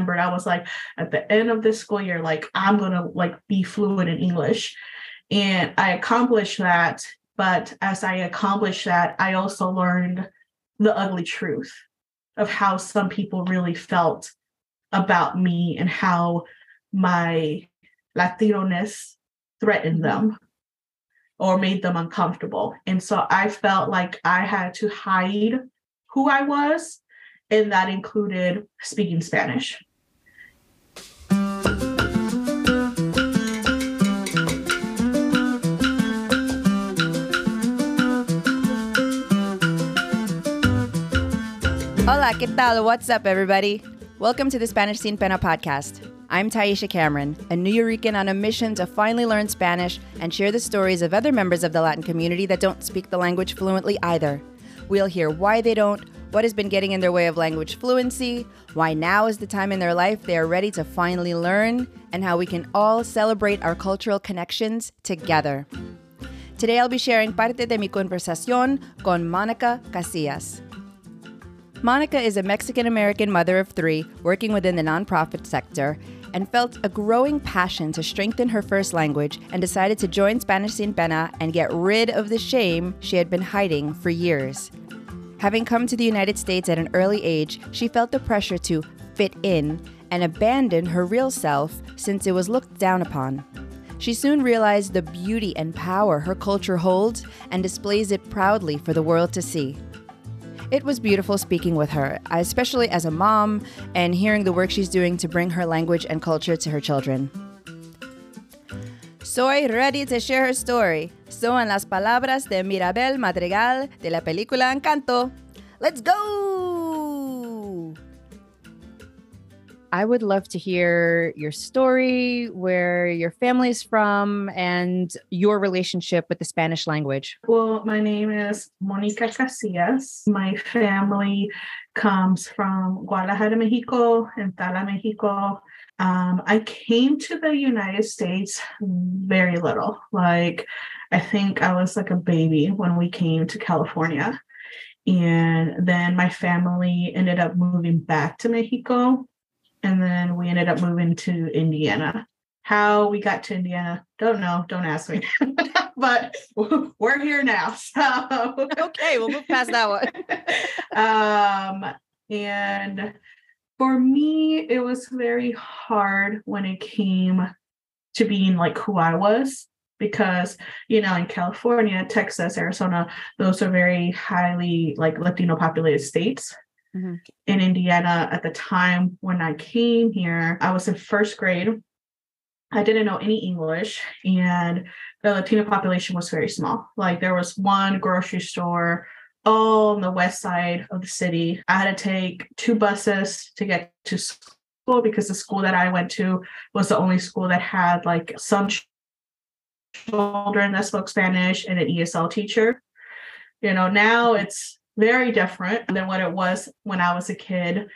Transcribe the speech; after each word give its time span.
remembered 0.00 0.18
I 0.18 0.32
was 0.32 0.46
like, 0.46 0.66
at 0.96 1.10
the 1.10 1.30
end 1.30 1.50
of 1.50 1.62
this 1.62 1.78
school 1.78 2.00
year, 2.00 2.22
like 2.22 2.46
I'm 2.54 2.78
gonna 2.78 3.06
like 3.14 3.36
be 3.48 3.62
fluent 3.62 4.08
in 4.08 4.18
English. 4.18 4.76
And 5.30 5.72
I 5.78 5.92
accomplished 5.92 6.58
that. 6.58 7.04
But 7.36 7.74
as 7.80 8.04
I 8.04 8.16
accomplished 8.16 8.84
that, 8.84 9.16
I 9.18 9.34
also 9.34 9.70
learned 9.70 10.28
the 10.78 10.96
ugly 10.96 11.22
truth 11.22 11.72
of 12.36 12.50
how 12.50 12.76
some 12.76 13.08
people 13.08 13.44
really 13.44 13.74
felt 13.74 14.30
about 14.92 15.38
me 15.38 15.76
and 15.78 15.88
how 15.88 16.44
my 16.92 17.66
Latino-ness 18.14 19.16
threatened 19.60 20.04
them 20.04 20.36
or 21.38 21.58
made 21.58 21.82
them 21.82 21.96
uncomfortable. 21.96 22.74
And 22.86 23.02
so 23.02 23.26
I 23.30 23.48
felt 23.48 23.88
like 23.88 24.20
I 24.24 24.44
had 24.44 24.74
to 24.74 24.88
hide 24.88 25.60
who 26.12 26.28
I 26.28 26.42
was, 26.42 27.00
and 27.50 27.72
that 27.72 27.88
included 27.88 28.66
speaking 28.82 29.22
Spanish. 29.22 29.78
Hola, 42.12 42.32
¿qué 42.36 42.48
tal? 42.56 42.82
What's 42.84 43.08
up, 43.08 43.24
everybody? 43.24 43.84
Welcome 44.18 44.50
to 44.50 44.58
the 44.58 44.66
Spanish 44.66 44.98
Sin 44.98 45.16
Pena 45.16 45.38
podcast. 45.38 46.12
I'm 46.28 46.50
Taisha 46.50 46.90
Cameron, 46.90 47.36
a 47.50 47.54
Nuyorican 47.54 48.18
on 48.18 48.28
a 48.28 48.34
mission 48.34 48.74
to 48.74 48.84
finally 48.84 49.24
learn 49.24 49.46
Spanish 49.46 50.00
and 50.18 50.34
share 50.34 50.50
the 50.50 50.58
stories 50.58 51.02
of 51.02 51.14
other 51.14 51.30
members 51.30 51.62
of 51.62 51.72
the 51.72 51.80
Latin 51.80 52.02
community 52.02 52.46
that 52.46 52.58
don't 52.58 52.82
speak 52.82 53.10
the 53.10 53.16
language 53.16 53.54
fluently 53.54 53.96
either. 54.02 54.42
We'll 54.88 55.06
hear 55.06 55.30
why 55.30 55.60
they 55.60 55.72
don't, 55.72 56.02
what 56.32 56.42
has 56.42 56.52
been 56.52 56.68
getting 56.68 56.90
in 56.90 56.98
their 56.98 57.12
way 57.12 57.28
of 57.28 57.36
language 57.36 57.76
fluency, 57.76 58.44
why 58.74 58.92
now 58.92 59.26
is 59.26 59.38
the 59.38 59.46
time 59.46 59.70
in 59.70 59.78
their 59.78 59.94
life 59.94 60.22
they 60.22 60.36
are 60.36 60.48
ready 60.48 60.72
to 60.72 60.82
finally 60.82 61.36
learn, 61.36 61.86
and 62.12 62.24
how 62.24 62.36
we 62.36 62.44
can 62.44 62.68
all 62.74 63.04
celebrate 63.04 63.62
our 63.62 63.76
cultural 63.76 64.18
connections 64.18 64.90
together. 65.04 65.64
Today 66.58 66.80
I'll 66.80 66.88
be 66.88 66.98
sharing 66.98 67.32
parte 67.32 67.66
de 67.68 67.78
mi 67.78 67.88
conversación 67.88 68.80
con 69.04 69.30
Monica 69.30 69.80
Casillas. 69.92 70.60
Monica 71.82 72.20
is 72.20 72.36
a 72.36 72.42
Mexican 72.42 72.86
American 72.86 73.30
mother 73.30 73.58
of 73.58 73.70
three 73.70 74.04
working 74.22 74.52
within 74.52 74.76
the 74.76 74.82
nonprofit 74.82 75.46
sector 75.46 75.98
and 76.34 76.46
felt 76.52 76.76
a 76.84 76.90
growing 76.90 77.40
passion 77.40 77.90
to 77.92 78.02
strengthen 78.02 78.50
her 78.50 78.60
first 78.60 78.92
language 78.92 79.40
and 79.50 79.62
decided 79.62 79.98
to 79.98 80.06
join 80.06 80.38
Spanish 80.38 80.74
Sin 80.74 80.92
Pena 80.92 81.32
and 81.40 81.54
get 81.54 81.72
rid 81.72 82.10
of 82.10 82.28
the 82.28 82.36
shame 82.36 82.94
she 83.00 83.16
had 83.16 83.30
been 83.30 83.40
hiding 83.40 83.94
for 83.94 84.10
years. 84.10 84.70
Having 85.38 85.64
come 85.64 85.86
to 85.86 85.96
the 85.96 86.04
United 86.04 86.38
States 86.38 86.68
at 86.68 86.78
an 86.78 86.90
early 86.92 87.24
age, 87.24 87.58
she 87.72 87.88
felt 87.88 88.12
the 88.12 88.20
pressure 88.20 88.58
to 88.58 88.82
fit 89.14 89.34
in 89.42 89.80
and 90.10 90.22
abandon 90.22 90.84
her 90.84 91.06
real 91.06 91.30
self 91.30 91.80
since 91.96 92.26
it 92.26 92.32
was 92.32 92.50
looked 92.50 92.78
down 92.78 93.00
upon. 93.00 93.42
She 93.96 94.12
soon 94.12 94.42
realized 94.42 94.92
the 94.92 95.00
beauty 95.00 95.56
and 95.56 95.74
power 95.74 96.20
her 96.20 96.34
culture 96.34 96.76
holds 96.76 97.24
and 97.50 97.62
displays 97.62 98.12
it 98.12 98.28
proudly 98.28 98.76
for 98.76 98.92
the 98.92 99.02
world 99.02 99.32
to 99.32 99.40
see. 99.40 99.78
It 100.70 100.84
was 100.84 101.00
beautiful 101.00 101.36
speaking 101.36 101.74
with 101.74 101.90
her, 101.90 102.20
especially 102.30 102.88
as 102.90 103.04
a 103.04 103.10
mom 103.10 103.62
and 103.96 104.14
hearing 104.14 104.44
the 104.44 104.52
work 104.52 104.70
she's 104.70 104.88
doing 104.88 105.16
to 105.16 105.28
bring 105.28 105.50
her 105.50 105.66
language 105.66 106.06
and 106.08 106.22
culture 106.22 106.56
to 106.56 106.70
her 106.70 106.80
children. 106.80 107.28
Soy 109.24 109.66
ready 109.68 110.04
to 110.06 110.20
share 110.20 110.46
her 110.46 110.54
story. 110.54 111.12
Son 111.28 111.68
las 111.68 111.84
palabras 111.84 112.48
de 112.48 112.62
Mirabel 112.62 113.18
Madrigal 113.18 113.88
de 114.00 114.10
la 114.10 114.20
película 114.20 114.72
Encanto. 114.72 115.32
Let's 115.80 116.00
go! 116.00 116.59
I 119.92 120.04
would 120.04 120.22
love 120.22 120.48
to 120.50 120.58
hear 120.58 121.32
your 121.36 121.50
story, 121.50 122.46
where 122.46 123.08
your 123.08 123.32
family 123.32 123.70
is 123.70 123.82
from, 123.82 124.50
and 124.54 125.12
your 125.30 125.58
relationship 125.58 126.26
with 126.28 126.38
the 126.38 126.44
Spanish 126.44 126.86
language. 126.86 127.38
Well, 127.46 127.84
my 127.84 128.00
name 128.00 128.30
is 128.30 128.70
Monica 128.80 129.28
Casillas. 129.28 130.26
My 130.28 130.54
family 130.54 131.50
comes 131.94 132.48
from 132.48 133.04
Guadalajara, 133.06 133.56
Mexico, 133.56 134.28
and 134.36 134.56
Tala, 134.56 134.84
Mexico. 134.84 135.60
Um, 135.98 136.42
I 136.46 136.60
came 136.60 137.18
to 137.18 137.38
the 137.38 137.54
United 137.54 138.04
States 138.04 138.60
very 138.80 139.58
little. 139.58 139.98
Like, 140.12 140.66
I 141.10 141.18
think 141.18 141.62
I 141.62 141.74
was 141.74 141.96
like 141.96 142.10
a 142.10 142.16
baby 142.16 142.68
when 142.68 142.96
we 142.96 143.10
came 143.10 143.46
to 143.48 143.58
California. 143.58 144.40
And 145.06 145.86
then 145.86 146.14
my 146.14 146.28
family 146.28 147.12
ended 147.14 147.40
up 147.40 147.56
moving 147.56 147.98
back 147.98 148.38
to 148.38 148.48
Mexico 148.48 149.26
and 149.82 150.02
then 150.02 150.36
we 150.36 150.48
ended 150.48 150.68
up 150.68 150.80
moving 150.80 151.16
to 151.16 151.46
Indiana. 151.48 152.26
How 152.62 153.08
we 153.08 153.20
got 153.20 153.42
to 153.44 153.54
Indiana, 153.54 154.04
don't 154.18 154.40
know. 154.40 154.64
Don't 154.68 154.84
ask 154.84 155.10
me. 155.10 155.22
but 155.96 156.36
we're 156.98 157.18
here 157.18 157.42
now. 157.42 157.74
So 157.74 158.68
okay, 158.78 159.18
we'll 159.18 159.30
move 159.30 159.48
past 159.48 159.72
that 159.72 159.88
one. 159.88 160.08
um, 160.94 161.94
and 162.28 163.14
for 163.78 163.98
me, 163.98 164.58
it 164.68 164.80
was 164.80 165.08
very 165.10 165.52
hard 165.52 166.42
when 166.44 166.64
it 166.64 166.80
came 166.80 167.48
to 168.14 168.24
being 168.24 168.56
like 168.56 168.78
who 168.78 168.98
I 168.98 169.14
was 169.14 169.66
because 169.98 170.56
you 170.88 171.00
know 171.00 171.14
in 171.16 171.26
California, 171.26 172.04
Texas, 172.08 172.58
Arizona, 172.58 173.08
those 173.38 173.62
are 173.62 173.70
very 173.70 174.10
highly 174.10 174.94
like 174.98 175.18
Latino 175.18 175.56
populated 175.56 176.00
states. 176.00 176.54
Mm-hmm. 176.96 177.14
In 177.46 177.60
Indiana, 177.60 178.28
at 178.32 178.42
the 178.42 178.50
time 178.50 179.16
when 179.20 179.40
I 179.40 179.54
came 179.54 180.12
here, 180.12 180.58
I 180.60 180.72
was 180.72 180.88
in 180.88 180.94
first 180.94 181.36
grade. 181.36 181.68
I 182.72 182.82
didn't 182.82 183.06
know 183.06 183.16
any 183.16 183.44
English, 183.44 184.00
and 184.24 184.86
the 185.22 185.32
Latino 185.32 185.64
population 185.64 186.14
was 186.14 186.30
very 186.30 186.48
small. 186.48 186.88
Like 186.96 187.20
there 187.20 187.34
was 187.34 187.56
one 187.56 187.98
grocery 187.98 188.40
store 188.40 189.06
on 189.44 190.00
the 190.00 190.10
west 190.10 190.40
side 190.40 190.86
of 190.90 191.00
the 191.00 191.06
city. 191.06 191.62
I 191.68 191.78
had 191.78 191.96
to 191.96 192.04
take 192.04 192.48
two 192.56 192.74
buses 192.74 193.52
to 193.56 193.64
get 193.64 193.92
to 194.06 194.18
school 194.18 195.02
because 195.02 195.28
the 195.28 195.34
school 195.34 195.60
that 195.62 195.74
I 195.74 195.90
went 195.92 196.10
to 196.12 196.42
was 196.74 196.88
the 196.88 196.98
only 196.98 197.18
school 197.18 197.48
that 197.48 197.62
had 197.62 198.04
like 198.04 198.34
some 198.36 198.68
children 199.94 200.72
that 200.72 200.86
spoke 200.86 201.08
Spanish 201.08 201.66
and 201.66 201.78
an 201.78 201.88
ESL 201.88 202.30
teacher. 202.30 202.82
You 203.62 203.74
know, 203.74 203.88
now 203.88 204.34
it's 204.34 204.79
very 204.96 205.32
different 205.32 205.86
than 205.92 206.06
what 206.06 206.20
it 206.20 206.32
was 206.32 206.68
when 206.82 207.00
I 207.00 207.14
was 207.14 207.30
a 207.30 207.34
kid. 207.34 207.88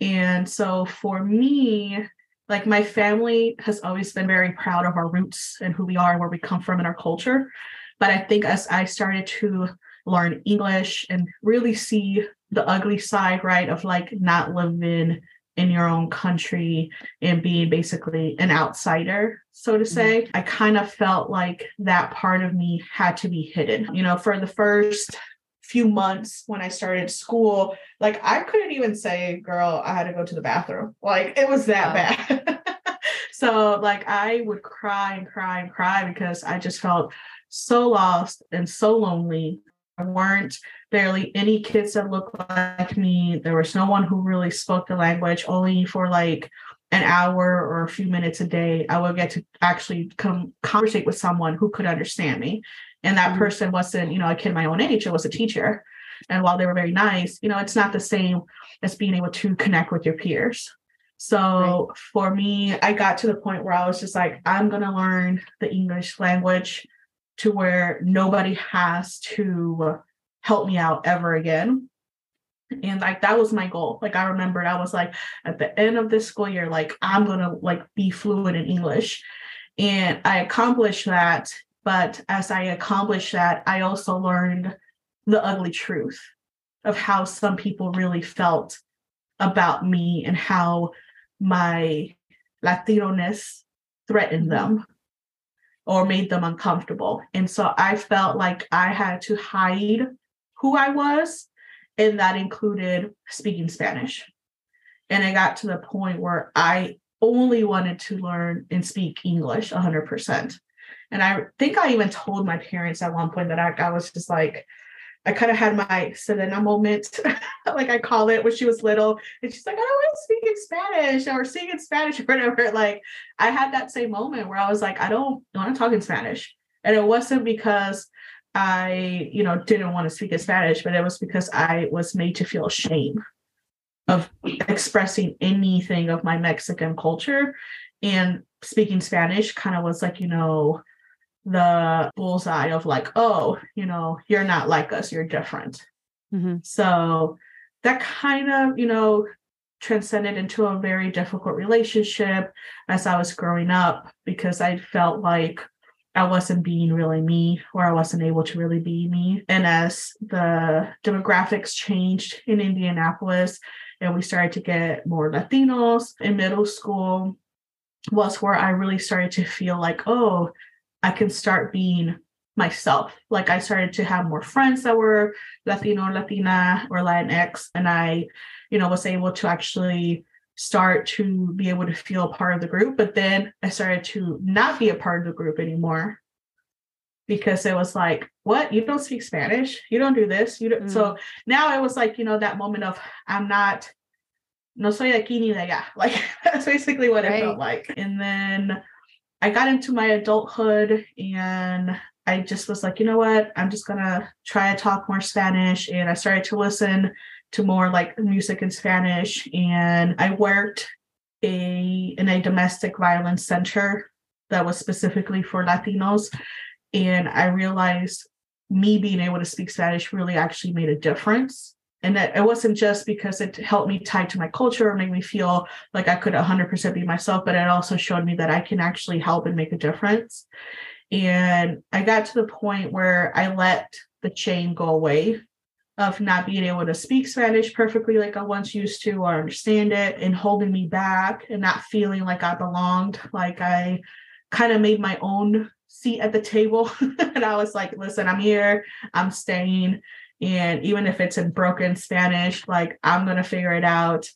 And 0.00 0.48
so 0.48 0.84
for 0.84 1.24
me, 1.24 2.06
like 2.48 2.66
my 2.66 2.82
family 2.82 3.56
has 3.60 3.80
always 3.80 4.12
been 4.12 4.26
very 4.26 4.52
proud 4.52 4.86
of 4.86 4.96
our 4.96 5.08
roots 5.08 5.58
and 5.60 5.74
who 5.74 5.84
we 5.84 5.96
are 5.96 6.12
and 6.12 6.20
where 6.20 6.28
we 6.28 6.38
come 6.38 6.60
from 6.60 6.78
and 6.78 6.86
our 6.86 6.94
culture. 6.94 7.50
But 7.98 8.10
I 8.10 8.18
think 8.18 8.44
as 8.44 8.66
I 8.68 8.84
started 8.84 9.26
to 9.26 9.68
learn 10.04 10.42
English 10.44 11.06
and 11.10 11.28
really 11.42 11.74
see 11.74 12.24
the 12.50 12.66
ugly 12.68 12.98
side, 12.98 13.42
right, 13.42 13.68
of 13.68 13.84
like 13.84 14.12
not 14.20 14.54
living 14.54 15.20
in 15.56 15.70
your 15.70 15.88
own 15.88 16.10
country 16.10 16.90
and 17.22 17.42
being 17.42 17.70
basically 17.70 18.36
an 18.38 18.50
outsider, 18.50 19.42
so 19.52 19.72
to 19.72 19.84
mm-hmm. 19.84 19.94
say, 19.94 20.22
mm-hmm. 20.22 20.36
I 20.36 20.42
kind 20.42 20.76
of 20.76 20.92
felt 20.92 21.30
like 21.30 21.66
that 21.80 22.12
part 22.12 22.44
of 22.44 22.54
me 22.54 22.84
had 22.92 23.16
to 23.18 23.28
be 23.28 23.42
hidden. 23.42 23.94
You 23.94 24.02
know, 24.02 24.18
for 24.18 24.38
the 24.38 24.46
first 24.46 25.16
few 25.66 25.88
months 25.88 26.44
when 26.46 26.60
I 26.60 26.68
started 26.68 27.10
school, 27.10 27.76
like 28.00 28.20
I 28.22 28.42
couldn't 28.42 28.72
even 28.72 28.94
say, 28.94 29.40
girl, 29.40 29.82
I 29.84 29.94
had 29.94 30.04
to 30.04 30.12
go 30.12 30.24
to 30.24 30.34
the 30.34 30.40
bathroom. 30.40 30.94
Like 31.02 31.36
it 31.36 31.48
was 31.48 31.66
that 31.66 31.88
wow. 31.88 32.36
bad. 32.38 32.98
so 33.32 33.80
like 33.82 34.08
I 34.08 34.42
would 34.42 34.62
cry 34.62 35.16
and 35.16 35.26
cry 35.26 35.60
and 35.60 35.72
cry 35.72 36.04
because 36.04 36.44
I 36.44 36.58
just 36.58 36.80
felt 36.80 37.12
so 37.48 37.88
lost 37.88 38.42
and 38.52 38.68
so 38.68 38.96
lonely. 38.96 39.60
There 39.98 40.06
weren't 40.06 40.56
barely 40.90 41.34
any 41.34 41.60
kids 41.62 41.94
that 41.94 42.10
looked 42.10 42.38
like 42.38 42.96
me. 42.96 43.40
There 43.42 43.56
was 43.56 43.74
no 43.74 43.86
one 43.86 44.04
who 44.04 44.20
really 44.20 44.50
spoke 44.50 44.86
the 44.86 44.96
language, 44.96 45.44
only 45.48 45.84
for 45.84 46.08
like 46.08 46.50
an 46.92 47.02
hour 47.02 47.44
or 47.44 47.82
a 47.82 47.88
few 47.88 48.06
minutes 48.06 48.40
a 48.40 48.46
day, 48.46 48.86
I 48.88 49.00
would 49.00 49.16
get 49.16 49.30
to 49.30 49.44
actually 49.60 50.12
come 50.16 50.52
conversate 50.62 51.04
with 51.04 51.18
someone 51.18 51.54
who 51.54 51.70
could 51.70 51.86
understand 51.86 52.40
me 52.40 52.62
and 53.06 53.16
that 53.16 53.30
mm-hmm. 53.30 53.38
person 53.38 53.70
wasn't 53.70 54.12
you 54.12 54.18
know 54.18 54.30
a 54.30 54.34
kid 54.34 54.52
my 54.52 54.66
own 54.66 54.80
age 54.80 55.06
it 55.06 55.12
was 55.12 55.24
a 55.24 55.30
teacher. 55.30 55.84
And 56.30 56.42
while 56.42 56.56
they 56.56 56.66
were 56.66 56.74
very 56.74 56.92
nice 56.92 57.38
you 57.40 57.48
know 57.48 57.58
it's 57.58 57.76
not 57.76 57.92
the 57.92 58.00
same 58.00 58.42
as 58.82 58.94
being 58.94 59.14
able 59.14 59.30
to 59.30 59.56
connect 59.56 59.92
with 59.92 60.04
your 60.04 60.14
peers. 60.14 60.70
So 61.18 61.38
right. 61.88 61.98
for 62.12 62.34
me 62.34 62.78
i 62.80 62.92
got 62.92 63.18
to 63.18 63.26
the 63.28 63.36
point 63.36 63.64
where 63.64 63.74
i 63.74 63.86
was 63.86 64.00
just 64.00 64.14
like 64.14 64.40
i'm 64.44 64.68
going 64.68 64.82
to 64.82 64.92
learn 64.92 65.42
the 65.60 65.72
english 65.72 66.20
language 66.20 66.86
to 67.38 67.52
where 67.52 68.00
nobody 68.02 68.54
has 68.54 69.18
to 69.20 69.98
help 70.40 70.66
me 70.66 70.78
out 70.78 71.06
ever 71.06 71.34
again. 71.34 71.88
And 72.82 73.00
like 73.00 73.20
that 73.22 73.38
was 73.38 73.52
my 73.52 73.68
goal. 73.68 73.98
Like 74.02 74.16
i 74.16 74.24
remembered 74.24 74.66
i 74.66 74.78
was 74.78 74.92
like 74.92 75.14
at 75.44 75.58
the 75.58 75.78
end 75.78 75.96
of 75.96 76.10
this 76.10 76.26
school 76.26 76.48
year 76.48 76.68
like 76.68 76.96
i'm 77.00 77.24
gonna 77.24 77.54
like 77.62 77.82
be 77.94 78.10
fluent 78.10 78.56
in 78.56 78.66
english. 78.66 79.22
And 79.78 80.20
i 80.24 80.40
accomplished 80.40 81.06
that 81.06 81.52
but 81.86 82.20
as 82.28 82.50
I 82.50 82.64
accomplished 82.64 83.30
that, 83.30 83.62
I 83.64 83.82
also 83.82 84.18
learned 84.18 84.76
the 85.28 85.42
ugly 85.44 85.70
truth 85.70 86.20
of 86.84 86.98
how 86.98 87.22
some 87.22 87.54
people 87.54 87.92
really 87.92 88.22
felt 88.22 88.76
about 89.38 89.86
me 89.86 90.24
and 90.26 90.36
how 90.36 90.90
my 91.38 92.12
Latino-ness 92.60 93.64
threatened 94.08 94.50
them 94.50 94.84
or 95.86 96.04
made 96.04 96.28
them 96.28 96.42
uncomfortable. 96.42 97.22
And 97.32 97.48
so 97.48 97.72
I 97.78 97.94
felt 97.94 98.36
like 98.36 98.66
I 98.72 98.88
had 98.88 99.20
to 99.22 99.36
hide 99.36 100.08
who 100.54 100.76
I 100.76 100.88
was, 100.88 101.46
and 101.98 102.18
that 102.18 102.34
included 102.34 103.14
speaking 103.28 103.68
Spanish. 103.68 104.24
And 105.08 105.22
I 105.22 105.32
got 105.32 105.58
to 105.58 105.68
the 105.68 105.78
point 105.78 106.18
where 106.18 106.50
I 106.56 106.96
only 107.22 107.62
wanted 107.62 108.00
to 108.00 108.18
learn 108.18 108.66
and 108.72 108.84
speak 108.84 109.20
English 109.24 109.70
100%. 109.70 110.58
And 111.10 111.22
I 111.22 111.44
think 111.58 111.78
I 111.78 111.92
even 111.92 112.10
told 112.10 112.46
my 112.46 112.58
parents 112.58 113.02
at 113.02 113.14
one 113.14 113.30
point 113.30 113.48
that 113.48 113.58
I, 113.58 113.70
I 113.70 113.90
was 113.90 114.10
just 114.10 114.28
like, 114.28 114.66
I 115.26 115.32
kind 115.32 115.50
of 115.50 115.56
had 115.56 115.76
my 115.76 116.12
Selena 116.12 116.60
moment, 116.60 117.18
like 117.66 117.90
I 117.90 117.98
call 117.98 118.30
it, 118.30 118.44
when 118.44 118.54
she 118.54 118.64
was 118.64 118.84
little. 118.84 119.18
And 119.42 119.52
she's 119.52 119.66
like, 119.66 119.74
I 119.74 119.78
don't 119.78 119.88
want 119.88 120.12
to 120.12 120.22
speak 120.22 120.46
in 120.46 120.62
Spanish 120.62 121.26
or 121.26 121.44
sing 121.44 121.70
in 121.70 121.78
Spanish 121.80 122.20
or 122.20 122.24
whatever. 122.24 122.70
Like 122.72 123.02
I 123.38 123.50
had 123.50 123.74
that 123.74 123.90
same 123.90 124.12
moment 124.12 124.48
where 124.48 124.58
I 124.58 124.70
was 124.70 124.82
like, 124.82 125.00
I 125.00 125.08
don't 125.08 125.44
want 125.54 125.74
to 125.74 125.78
talk 125.78 125.92
in 125.92 126.00
Spanish. 126.00 126.54
And 126.84 126.94
it 126.94 127.02
wasn't 127.02 127.44
because 127.44 128.06
I, 128.54 129.28
you 129.32 129.42
know, 129.42 129.58
didn't 129.58 129.92
want 129.92 130.08
to 130.08 130.14
speak 130.14 130.30
in 130.30 130.38
Spanish, 130.38 130.84
but 130.84 130.94
it 130.94 131.02
was 131.02 131.18
because 131.18 131.50
I 131.52 131.88
was 131.90 132.14
made 132.14 132.36
to 132.36 132.44
feel 132.44 132.68
shame 132.68 133.22
of 134.08 134.30
expressing 134.44 135.34
anything 135.40 136.08
of 136.08 136.22
my 136.22 136.38
Mexican 136.38 136.96
culture. 136.96 137.56
And 138.02 138.44
speaking 138.62 139.00
Spanish 139.00 139.52
kind 139.52 139.74
of 139.74 139.82
was 139.82 140.00
like, 140.02 140.20
you 140.20 140.28
know, 140.28 140.82
the 141.46 142.10
bullseye 142.16 142.68
of 142.68 142.86
like, 142.86 143.08
oh, 143.14 143.58
you 143.76 143.86
know, 143.86 144.18
you're 144.26 144.44
not 144.44 144.68
like 144.68 144.92
us, 144.92 145.12
you're 145.12 145.24
different. 145.24 145.80
Mm-hmm. 146.34 146.56
So 146.62 147.38
that 147.84 148.00
kind 148.00 148.50
of, 148.50 148.78
you 148.78 148.86
know, 148.86 149.26
transcended 149.80 150.36
into 150.36 150.66
a 150.66 150.78
very 150.80 151.10
difficult 151.10 151.54
relationship 151.54 152.52
as 152.88 153.06
I 153.06 153.16
was 153.16 153.32
growing 153.32 153.70
up 153.70 154.12
because 154.24 154.60
I 154.60 154.78
felt 154.78 155.20
like 155.20 155.60
I 156.16 156.24
wasn't 156.24 156.64
being 156.64 156.92
really 156.92 157.20
me 157.20 157.62
or 157.72 157.84
I 157.84 157.92
wasn't 157.92 158.24
able 158.24 158.42
to 158.42 158.58
really 158.58 158.80
be 158.80 159.06
me. 159.08 159.44
And 159.48 159.66
as 159.66 160.12
the 160.20 160.88
demographics 161.04 161.74
changed 161.74 162.42
in 162.46 162.60
Indianapolis 162.60 163.60
and 164.00 164.14
we 164.14 164.22
started 164.22 164.52
to 164.52 164.60
get 164.60 165.06
more 165.06 165.30
Latinos 165.30 166.14
in 166.20 166.36
middle 166.36 166.66
school, 166.66 167.36
was 168.10 168.40
where 168.40 168.54
I 168.54 168.70
really 168.70 168.98
started 168.98 169.32
to 169.32 169.44
feel 169.44 169.80
like, 169.80 170.02
oh, 170.06 170.50
I 171.02 171.10
can 171.10 171.30
start 171.30 171.72
being 171.72 172.16
myself. 172.56 173.14
Like 173.30 173.50
I 173.50 173.58
started 173.58 173.92
to 173.94 174.04
have 174.04 174.26
more 174.26 174.42
friends 174.42 174.82
that 174.82 174.96
were 174.96 175.34
Latino, 175.66 176.10
Latina, 176.10 176.86
or 176.90 176.98
Latinx, 176.98 177.68
and 177.74 177.88
I, 177.88 178.26
you 178.70 178.78
know, 178.78 178.88
was 178.88 179.06
able 179.06 179.32
to 179.32 179.46
actually 179.46 180.24
start 180.56 181.06
to 181.06 181.52
be 181.52 181.68
able 181.68 181.86
to 181.86 181.94
feel 181.94 182.28
part 182.28 182.54
of 182.54 182.60
the 182.60 182.66
group. 182.66 182.96
But 182.96 183.14
then 183.14 183.52
I 183.62 183.68
started 183.68 184.04
to 184.04 184.38
not 184.42 184.78
be 184.78 184.88
a 184.88 184.94
part 184.94 185.20
of 185.20 185.26
the 185.26 185.36
group 185.36 185.58
anymore 185.58 186.18
because 187.26 187.66
it 187.66 187.74
was 187.74 187.94
like, 187.94 188.30
what? 188.42 188.72
You 188.72 188.84
don't 188.84 189.00
speak 189.00 189.22
Spanish? 189.22 189.82
You 189.90 189.98
don't 189.98 190.14
do 190.14 190.26
this? 190.26 190.60
You 190.60 190.70
don't. 190.70 190.84
Mm. 190.84 190.90
So 190.90 191.18
now 191.46 191.76
it 191.76 191.82
was 191.82 191.96
like, 191.96 192.18
you 192.18 192.24
know, 192.24 192.38
that 192.38 192.58
moment 192.58 192.84
of 192.84 192.98
I'm 193.26 193.48
not. 193.48 193.90
No 194.78 194.90
soy 194.90 195.10
de 195.10 195.22
aquí 195.22 195.40
ni 195.40 195.54
de 195.54 195.60
allá. 195.60 195.84
Like 195.96 196.22
that's 196.44 196.66
basically 196.66 197.08
what 197.08 197.24
right. 197.24 197.34
it 197.34 197.40
felt 197.40 197.58
like. 197.58 197.92
And 197.96 198.20
then 198.20 198.82
I 199.40 199.50
got 199.50 199.68
into 199.68 199.92
my 199.92 200.06
adulthood 200.06 201.04
and 201.18 201.98
I 202.26 202.40
just 202.40 202.68
was 202.68 202.82
like, 202.82 202.98
you 202.98 203.06
know 203.06 203.18
what? 203.18 203.52
I'm 203.54 203.70
just 203.70 203.86
gonna 203.86 204.32
try 204.44 204.72
to 204.72 204.78
talk 204.78 205.08
more 205.08 205.20
Spanish. 205.20 205.88
And 205.88 206.08
I 206.08 206.14
started 206.14 206.44
to 206.44 206.58
listen 206.58 207.12
to 207.52 207.62
more 207.62 207.90
like 207.90 208.18
music 208.18 208.62
in 208.62 208.70
Spanish. 208.70 209.48
And 209.54 210.16
I 210.18 210.30
worked 210.30 210.88
a 211.42 212.14
in 212.18 212.28
a 212.28 212.42
domestic 212.42 212.98
violence 212.98 213.46
center 213.46 214.10
that 214.50 214.64
was 214.64 214.78
specifically 214.78 215.42
for 215.42 215.64
Latinos. 215.64 216.34
And 216.92 217.28
I 217.28 217.46
realized 217.46 218.28
me 218.68 218.98
being 218.98 219.20
able 219.20 219.38
to 219.38 219.44
speak 219.44 219.70
Spanish 219.70 220.12
really 220.12 220.34
actually 220.34 220.72
made 220.72 220.88
a 220.88 220.98
difference 220.98 221.75
and 222.06 222.14
that 222.14 222.36
it 222.36 222.44
wasn't 222.44 222.76
just 222.76 223.04
because 223.04 223.40
it 223.40 223.56
helped 223.56 223.88
me 223.88 223.98
tie 223.98 224.26
to 224.26 224.38
my 224.38 224.46
culture 224.46 224.88
or 224.88 224.94
made 224.94 225.10
me 225.10 225.20
feel 225.20 225.66
like 225.92 226.06
I 226.06 226.14
could 226.14 226.34
100% 226.34 226.94
be 226.94 227.02
myself, 227.02 227.44
but 227.44 227.56
it 227.56 227.66
also 227.66 227.96
showed 227.96 228.24
me 228.24 228.36
that 228.36 228.48
I 228.48 228.60
can 228.60 228.78
actually 228.78 229.18
help 229.18 229.44
and 229.46 229.56
make 229.56 229.72
a 229.72 229.76
difference. 229.76 230.46
And 231.10 231.82
I 231.90 232.04
got 232.04 232.26
to 232.26 232.34
the 232.34 232.46
point 232.46 232.92
where 232.92 233.32
I 233.34 233.52
let 233.52 233.92
the 234.22 234.30
chain 234.30 234.74
go 234.74 234.84
away 234.84 235.40
of 235.98 236.20
not 236.20 236.46
being 236.46 236.62
able 236.62 236.86
to 236.86 236.94
speak 236.94 237.26
Spanish 237.26 237.74
perfectly 237.74 238.18
like 238.18 238.36
I 238.36 238.42
once 238.42 238.72
used 238.72 239.02
to 239.02 239.24
or 239.24 239.34
understand 239.34 239.92
it 239.92 240.20
and 240.20 240.32
holding 240.32 240.70
me 240.70 240.86
back 240.86 241.46
and 241.50 241.60
not 241.60 241.82
feeling 241.84 242.24
like 242.24 242.44
I 242.44 242.54
belonged. 242.54 243.18
Like 243.32 243.60
I 243.60 244.00
kind 244.52 244.72
of 244.72 244.80
made 244.80 245.00
my 245.00 245.18
own 245.20 245.72
seat 245.88 246.20
at 246.20 246.32
the 246.32 246.40
table. 246.40 246.88
and 247.00 247.44
I 247.44 247.56
was 247.56 247.74
like, 247.74 247.96
listen, 247.96 248.28
I'm 248.28 248.38
here, 248.38 248.84
I'm 249.12 249.32
staying. 249.32 250.02
And 250.40 250.84
even 250.84 251.06
if 251.06 251.20
it's 251.20 251.38
in 251.38 251.50
broken 251.50 251.96
Spanish, 251.96 252.66
like 252.68 252.98
I'm 253.02 253.24
going 253.24 253.38
to 253.38 253.42
figure 253.42 253.72
it 253.72 253.84
out. 253.84 254.28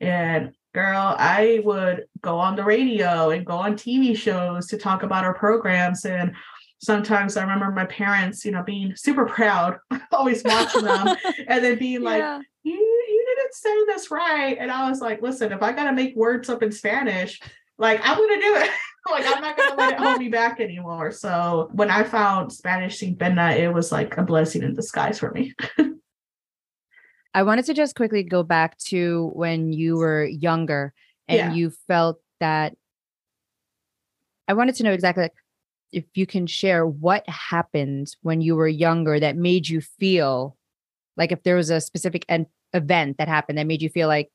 And 0.00 0.52
girl, 0.74 1.14
I 1.18 1.60
would 1.64 2.04
go 2.20 2.38
on 2.38 2.56
the 2.56 2.64
radio 2.64 3.30
and 3.30 3.46
go 3.46 3.56
on 3.56 3.74
TV 3.74 4.16
shows 4.16 4.66
to 4.68 4.78
talk 4.78 5.02
about 5.02 5.24
our 5.24 5.34
programs. 5.34 6.04
And 6.04 6.34
sometimes 6.80 7.36
I 7.36 7.42
remember 7.42 7.70
my 7.70 7.86
parents, 7.86 8.44
you 8.44 8.52
know, 8.52 8.62
being 8.62 8.96
super 8.96 9.26
proud, 9.26 9.78
always 10.12 10.42
watching 10.44 10.84
them, 10.84 11.16
and 11.48 11.64
then 11.64 11.78
being 11.78 12.02
like, 12.02 12.20
yeah. 12.20 12.40
you, 12.62 12.74
you 12.74 13.34
didn't 13.36 13.54
say 13.54 13.84
this 13.86 14.10
right. 14.10 14.56
And 14.58 14.70
I 14.70 14.88
was 14.88 15.00
like, 15.00 15.22
listen, 15.22 15.52
if 15.52 15.62
I 15.62 15.72
got 15.72 15.84
to 15.84 15.92
make 15.92 16.16
words 16.16 16.48
up 16.48 16.62
in 16.62 16.72
Spanish, 16.72 17.40
like 17.78 18.00
I'm 18.02 18.16
going 18.16 18.40
to 18.40 18.46
do 18.46 18.56
it. 18.56 18.70
like 19.10 19.24
I'm 19.26 19.42
not 19.42 19.56
gonna 19.56 19.74
let 19.76 19.92
it 19.94 19.98
hold 19.98 20.18
me 20.18 20.28
back 20.28 20.60
anymore. 20.60 21.10
So 21.10 21.70
when 21.72 21.90
I 21.90 22.04
found 22.04 22.52
Spanish 22.52 22.98
Sin 22.98 23.16
Pena, 23.16 23.50
it 23.52 23.72
was 23.72 23.92
like 23.92 24.16
a 24.16 24.22
blessing 24.22 24.62
in 24.62 24.74
disguise 24.74 25.18
for 25.18 25.30
me. 25.32 25.54
I 27.34 27.42
wanted 27.42 27.64
to 27.66 27.74
just 27.74 27.96
quickly 27.96 28.22
go 28.22 28.42
back 28.42 28.78
to 28.86 29.30
when 29.34 29.72
you 29.72 29.96
were 29.96 30.24
younger 30.24 30.94
and 31.26 31.36
yeah. 31.36 31.52
you 31.52 31.72
felt 31.88 32.18
that 32.40 32.74
I 34.46 34.54
wanted 34.54 34.76
to 34.76 34.84
know 34.84 34.92
exactly 34.92 35.24
like, 35.24 35.32
if 35.92 36.04
you 36.14 36.26
can 36.26 36.46
share 36.46 36.86
what 36.86 37.28
happened 37.28 38.14
when 38.22 38.40
you 38.40 38.56
were 38.56 38.68
younger 38.68 39.18
that 39.18 39.36
made 39.36 39.68
you 39.68 39.80
feel 39.80 40.56
like 41.16 41.32
if 41.32 41.42
there 41.42 41.56
was 41.56 41.70
a 41.70 41.80
specific 41.80 42.24
en- 42.28 42.46
event 42.72 43.18
that 43.18 43.28
happened 43.28 43.58
that 43.58 43.66
made 43.66 43.82
you 43.82 43.88
feel 43.88 44.08
like 44.08 44.30